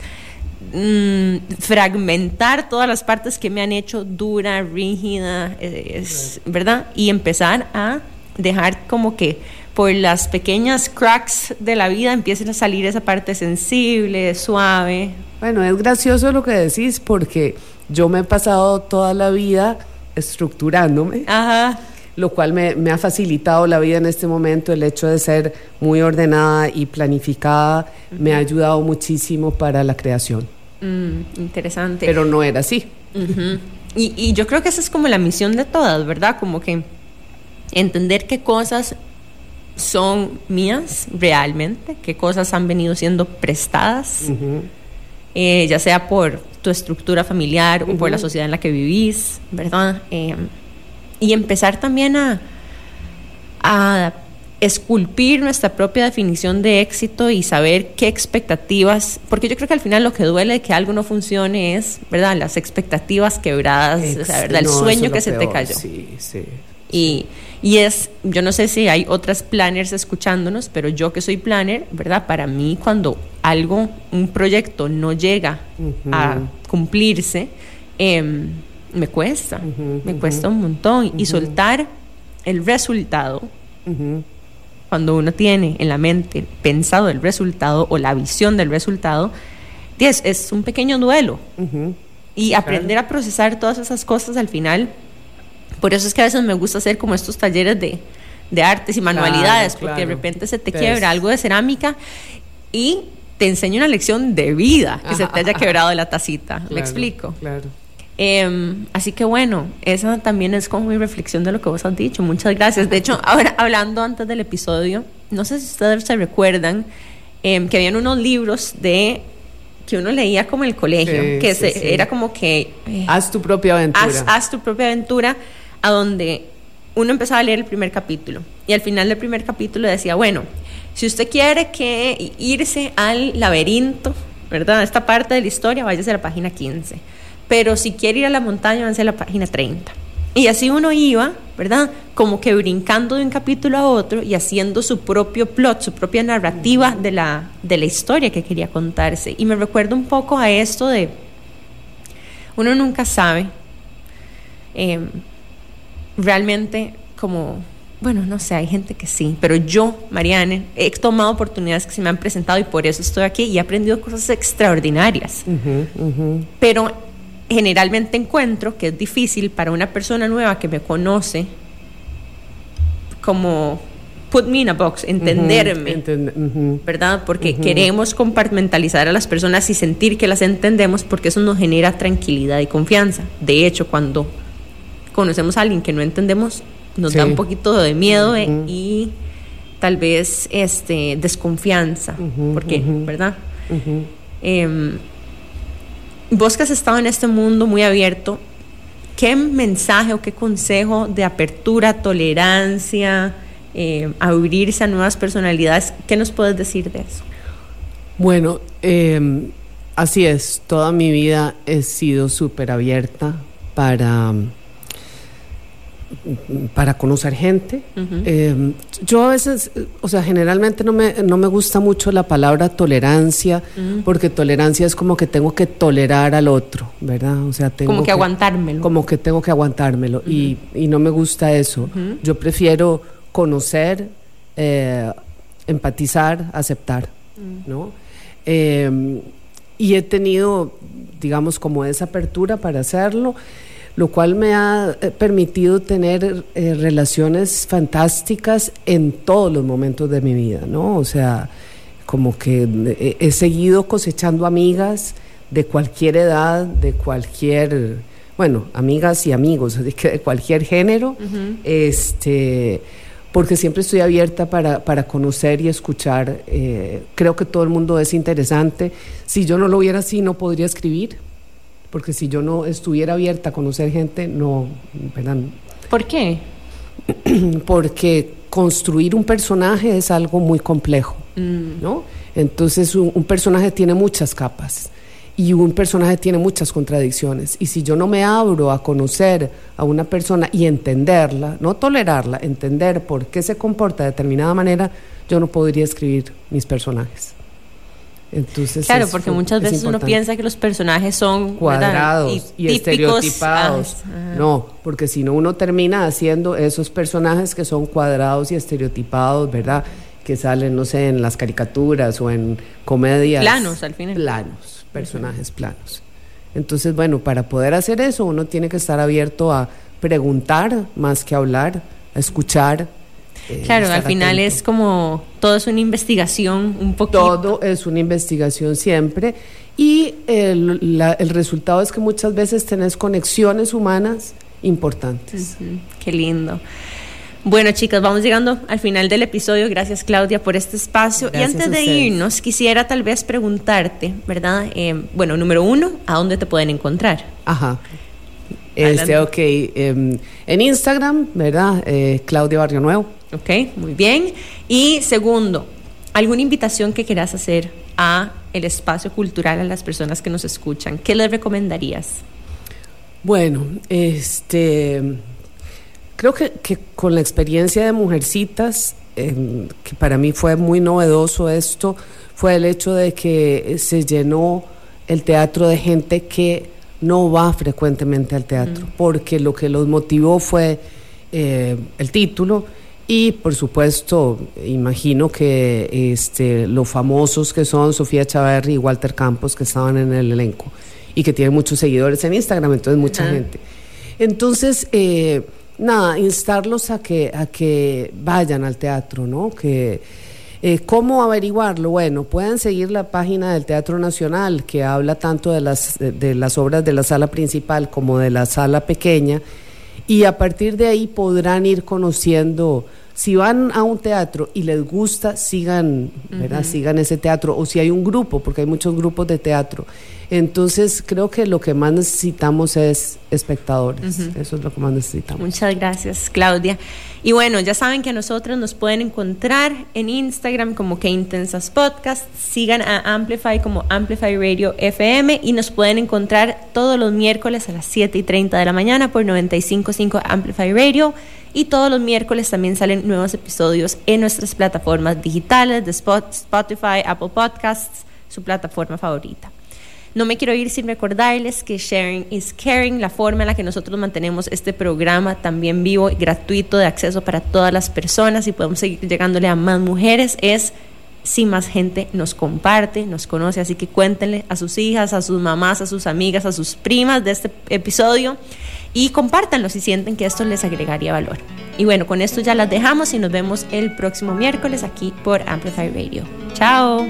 [0.73, 6.87] mm, fragmentar todas las partes que me han hecho dura, rígida, es, ¿verdad?
[6.95, 7.99] Y empezar a
[8.37, 9.39] dejar como que
[9.73, 15.11] por las pequeñas cracks de la vida empiecen a salir esa parte sensible, suave.
[15.39, 17.55] Bueno, es gracioso lo que decís porque
[17.89, 19.79] yo me he pasado toda la vida
[20.15, 21.25] estructurándome.
[22.15, 25.99] Lo cual me, ha facilitado la vida en este momento, el hecho de ser muy
[26.01, 30.47] ordenada y planificada me ha ayudado muchísimo para la creación.
[30.79, 32.05] Mm, interesante.
[32.05, 32.85] Pero no era así.
[33.95, 36.37] y, y yo creo que esa es como la misión de todas, ¿verdad?
[36.39, 36.83] Como que
[37.71, 38.95] entender qué cosas
[39.75, 44.31] son mías realmente, qué cosas han venido siendo prestadas,
[45.35, 49.39] eh, ya sea por tu estructura familiar o por la sociedad en la que vivís,
[49.51, 50.01] ¿verdad?
[50.11, 50.35] Eh,
[51.19, 52.41] y empezar también a,
[53.61, 54.13] a
[54.65, 59.81] esculpir nuestra propia definición de éxito y saber qué expectativas, porque yo creo que al
[59.81, 62.37] final lo que duele de que algo no funcione es, ¿verdad?
[62.37, 64.55] Las expectativas quebradas, ¿verdad?
[64.55, 65.75] El sueño que se te cayó.
[65.75, 66.43] Sí, sí.
[66.91, 67.25] Y,
[67.63, 71.87] y es, yo no sé si hay otras planners escuchándonos, pero yo que soy planner,
[71.91, 72.27] ¿verdad?
[72.27, 75.61] Para mí cuando algo, un proyecto no llega
[76.11, 77.47] a cumplirse,
[77.97, 78.49] em,
[78.93, 79.61] me cuesta,
[80.03, 81.13] me cuesta un montón.
[81.17, 81.87] Y soltar
[82.43, 83.43] el resultado,
[84.89, 89.31] cuando uno tiene en la mente pensado el resultado o la visión del resultado,
[89.99, 91.39] es, es un pequeño duelo.
[92.35, 94.89] Y aprender a procesar todas esas cosas al final
[95.83, 97.99] por eso es que a veces me gusta hacer como estos talleres de,
[98.49, 101.97] de artes y manualidades, porque de repente se te quiebra algo de cerámica
[102.71, 103.01] y
[103.37, 106.61] te enseño una lección de vida que se te haya quebrado la tacita.
[106.69, 107.35] ¿Me explico?
[107.37, 107.65] Claro.
[108.17, 111.97] Em, así que bueno, esa también es como mi reflexión de lo que vos has
[111.97, 112.23] dicho.
[112.23, 112.89] Muchas gracias.
[112.89, 116.85] De hecho, ahora hablando antes del episodio, no sé si ustedes se recuerdan
[117.43, 119.21] em, que habían unos libros de
[119.85, 122.73] que uno leía como en el colegio, que se, era como que...
[122.87, 124.05] Eh, haz tu propia aventura.
[124.05, 125.35] Haz, haz tu propia aventura
[125.83, 126.45] a donde
[126.95, 130.43] uno empezaba a leer el primer capítulo y al final del primer capítulo decía, bueno,
[130.93, 134.13] si usted quiere que irse al laberinto,
[134.49, 134.83] ¿verdad?
[134.83, 136.95] Esta parte de la historia, váyase a la página 15.
[137.47, 139.91] Pero si quiere ir a la montaña, váyase a la página 30.
[140.35, 141.91] Y así uno iba, ¿verdad?
[142.13, 146.23] Como que brincando de un capítulo a otro y haciendo su propio plot, su propia
[146.23, 149.35] narrativa de la, de la historia que quería contarse.
[149.37, 151.09] Y me recuerdo un poco a esto de,
[152.55, 153.47] uno nunca sabe.
[154.73, 154.99] Eh,
[156.17, 157.57] realmente como,
[158.01, 162.01] bueno, no sé, hay gente que sí, pero yo, Mariane, he tomado oportunidades que se
[162.01, 165.45] me han presentado y por eso estoy aquí y he aprendido cosas extraordinarias.
[166.59, 166.91] Pero
[167.49, 171.45] generalmente encuentro que es difícil para una persona nueva que me conoce
[173.21, 173.79] como
[174.29, 176.01] put me in a box, entenderme,
[176.83, 177.23] ¿verdad?
[177.25, 181.97] Porque queremos compartimentalizar a las personas y sentir que las entendemos porque eso nos genera
[181.99, 183.23] tranquilidad y confianza.
[183.39, 184.25] De hecho, cuando
[185.13, 186.63] conocemos a alguien que no entendemos,
[186.97, 189.11] nos da un poquito de miedo eh, y
[189.79, 192.15] tal vez este desconfianza,
[192.53, 193.35] porque, ¿verdad?
[194.41, 194.97] Em,
[196.29, 198.39] vos que has estado en este mundo muy abierto,
[199.15, 203.35] ¿qué mensaje o qué consejo de apertura, tolerancia,
[203.73, 207.23] eh, abrirse a nuevas personalidades, qué nos puedes decir de eso?
[208.17, 209.51] Bueno, em,
[209.95, 213.35] así es, toda mi vida he sido súper abierta
[213.73, 214.33] para
[216.73, 217.81] para conocer gente.
[217.95, 218.73] Eh,
[219.05, 223.63] yo a veces, o sea, generalmente no me, no me gusta mucho la palabra tolerancia,
[224.05, 227.43] porque tolerancia es como que tengo que tolerar al otro, ¿verdad?
[227.43, 228.81] O sea, tengo como que, aguantármelo.
[228.81, 231.89] Como que tengo que aguantármelo y, y, no me gusta eso.
[232.21, 233.01] Yo prefiero
[233.31, 234.09] conocer,
[234.55, 235.11] eh,
[235.67, 237.09] empatizar, aceptar,
[237.65, 237.91] ¿no?
[238.45, 239.21] Eh,
[239.77, 240.77] y he tenido,
[241.19, 243.35] digamos, como esa apertura para hacerlo
[243.95, 250.21] lo cual me ha eh, permitido tener eh, relaciones fantásticas en todos los momentos de
[250.21, 250.97] mi vida, ¿no?
[250.97, 251.49] O sea,
[252.05, 255.13] como que eh, he seguido cosechando amigas
[255.51, 257.97] de cualquier edad, de cualquier,
[258.35, 261.15] bueno, amigas y amigos, de, de cualquier género,
[261.63, 262.81] este,
[263.31, 266.41] porque siempre estoy abierta para, para conocer y escuchar.
[267.15, 268.91] creo que todo el mundo es interesante.
[269.25, 271.17] Si yo no lo hubiera así, no podría escribir
[271.93, 274.65] porque si yo no estuviera abierta a conocer gente, no,
[275.15, 275.37] ¿verdad?
[275.91, 276.39] ¿Por qué?
[277.67, 281.83] porque construir un personaje es algo muy complejo, mm.
[281.83, 282.03] ¿no?
[282.33, 284.89] Entonces un, personaje tiene muchas capas
[285.37, 287.57] y un personaje tiene muchas contradicciones.
[287.59, 292.39] Y si yo no me abro a conocer a una persona y entenderla, no tolerarla,
[292.41, 294.89] entender por qué se comporta de determinada manera,
[295.29, 297.35] yo no podría escribir mis personajes.
[298.35, 303.97] Entonces claro, porque muchas veces uno piensa que los personajes son cuadrados y, estereotipados.
[304.37, 309.83] no, porque si no uno termina haciendo esos personajes que son cuadrados y estereotipados, ¿verdad?
[310.23, 313.43] Que salen, no sé, en las caricaturas o en comedias.
[313.43, 314.15] Planos, al final.
[314.15, 316.01] Planos, personajes planos.
[316.55, 319.69] Entonces, bueno, para poder hacer eso uno tiene que estar abierto a
[319.99, 321.81] preguntar más que hablar,
[322.15, 322.87] a escuchar,
[323.65, 327.39] claro, al final es como todo es una investigación un poquito.
[327.39, 329.35] Todo es una investigación siempre
[329.77, 335.57] y el, el resultado es que muchas veces tenés conexiones humanas importantes.
[336.03, 336.59] Qué lindo.
[337.45, 339.69] Bueno, chicas, vamos llegando al final del episodio.
[339.69, 341.29] Gracias, Claudia, por este espacio.
[341.33, 344.67] y antes de irnos, quisiera tal vez preguntarte, ¿verdad?
[344.75, 347.25] Eh, bueno, número uno, ¿a dónde te pueden encontrar?
[347.43, 347.79] Ajá.
[348.75, 350.17] Este, ok, em,
[350.47, 351.83] en Instagram, ¿verdad?
[351.85, 353.07] Eh, Claudia Barrio Nuevo.
[353.33, 354.33] Ok, muy bien.
[354.67, 355.65] Y segundo,
[356.13, 360.97] ¿alguna invitación que quieras hacer a el espacio cultural a las personas que nos escuchan?
[360.97, 362.19] ¿Qué les recomendarías?
[363.23, 365.01] Bueno, este,
[366.15, 371.95] creo que, con la experiencia de Mujercitas, em, que para mí fue muy novedoso esto,
[372.35, 374.65] fue el hecho de que se llenó
[375.07, 376.69] el teatro de gente que
[377.01, 378.89] no va frecuentemente al teatro, mm.
[378.97, 380.79] porque lo que los motivó fue
[381.31, 382.65] eh, el título
[383.07, 389.55] y por supuesto imagino que este, los famosos que son Sofía Chaverri y Walter Campos
[389.55, 390.71] que estaban en el elenco
[391.15, 393.59] y que tienen muchos seguidores en Instagram, entonces mucha gente.
[394.19, 395.41] Entonces, eh,
[395.77, 399.49] nada, instarlos a que, a que vayan al teatro, ¿no?
[399.49, 400.01] Que
[400.65, 401.89] eh, ¿Cómo averiguarlo?
[401.89, 406.57] Bueno, pueden seguir la página del Teatro Nacional, que habla tanto de las, de, las
[406.57, 409.41] obras de la sala principal como de la sala pequeña,
[410.07, 414.83] y a partir de ahí podrán ir conociendo si van a un teatro y les
[414.83, 416.63] gusta, sigan, ¿verdad?
[416.63, 417.55] Sigan ese teatro.
[417.55, 419.85] O si hay un grupo, porque hay muchos grupos de teatro.
[420.29, 424.19] Entonces, creo que lo que más necesitamos es espectadores.
[424.19, 425.41] Eso es lo que más necesitamos.
[425.41, 426.77] Muchas gracias, Claudia.
[427.25, 431.69] Y bueno, ya saben que a nosotros nos pueden encontrar en Instagram como que Intensas
[431.69, 432.25] Podcast.
[432.37, 437.71] Sigan a Amplify como Amplify Radio FM y nos pueden encontrar todos los miércoles a
[437.71, 441.13] las 7 y 30 de la mañana por 95.5 Amplify Radio.
[441.53, 447.29] Y todos los miércoles también salen nuevos episodios en nuestras plataformas digitales de Spotify, Apple
[447.33, 449.51] Podcasts, su plataforma favorita.
[450.15, 453.63] No me quiero ir sin recordarles que sharing is caring, la forma en la que
[453.63, 458.51] nosotros mantenemos este programa también vivo y gratuito de acceso para todas las personas y
[458.51, 460.73] podemos seguir llegándole a más mujeres es
[461.23, 465.41] si más gente nos comparte, nos conoce, así que cuéntenle a sus hijas, a sus
[465.41, 468.37] mamás, a sus amigas, a sus primas de este episodio
[468.93, 471.37] y compártanlo si sienten que esto les agregaría valor.
[471.77, 475.41] Y bueno, con esto ya las dejamos y nos vemos el próximo miércoles aquí por
[475.49, 476.23] Amplify Radio.
[476.53, 477.07] Chao.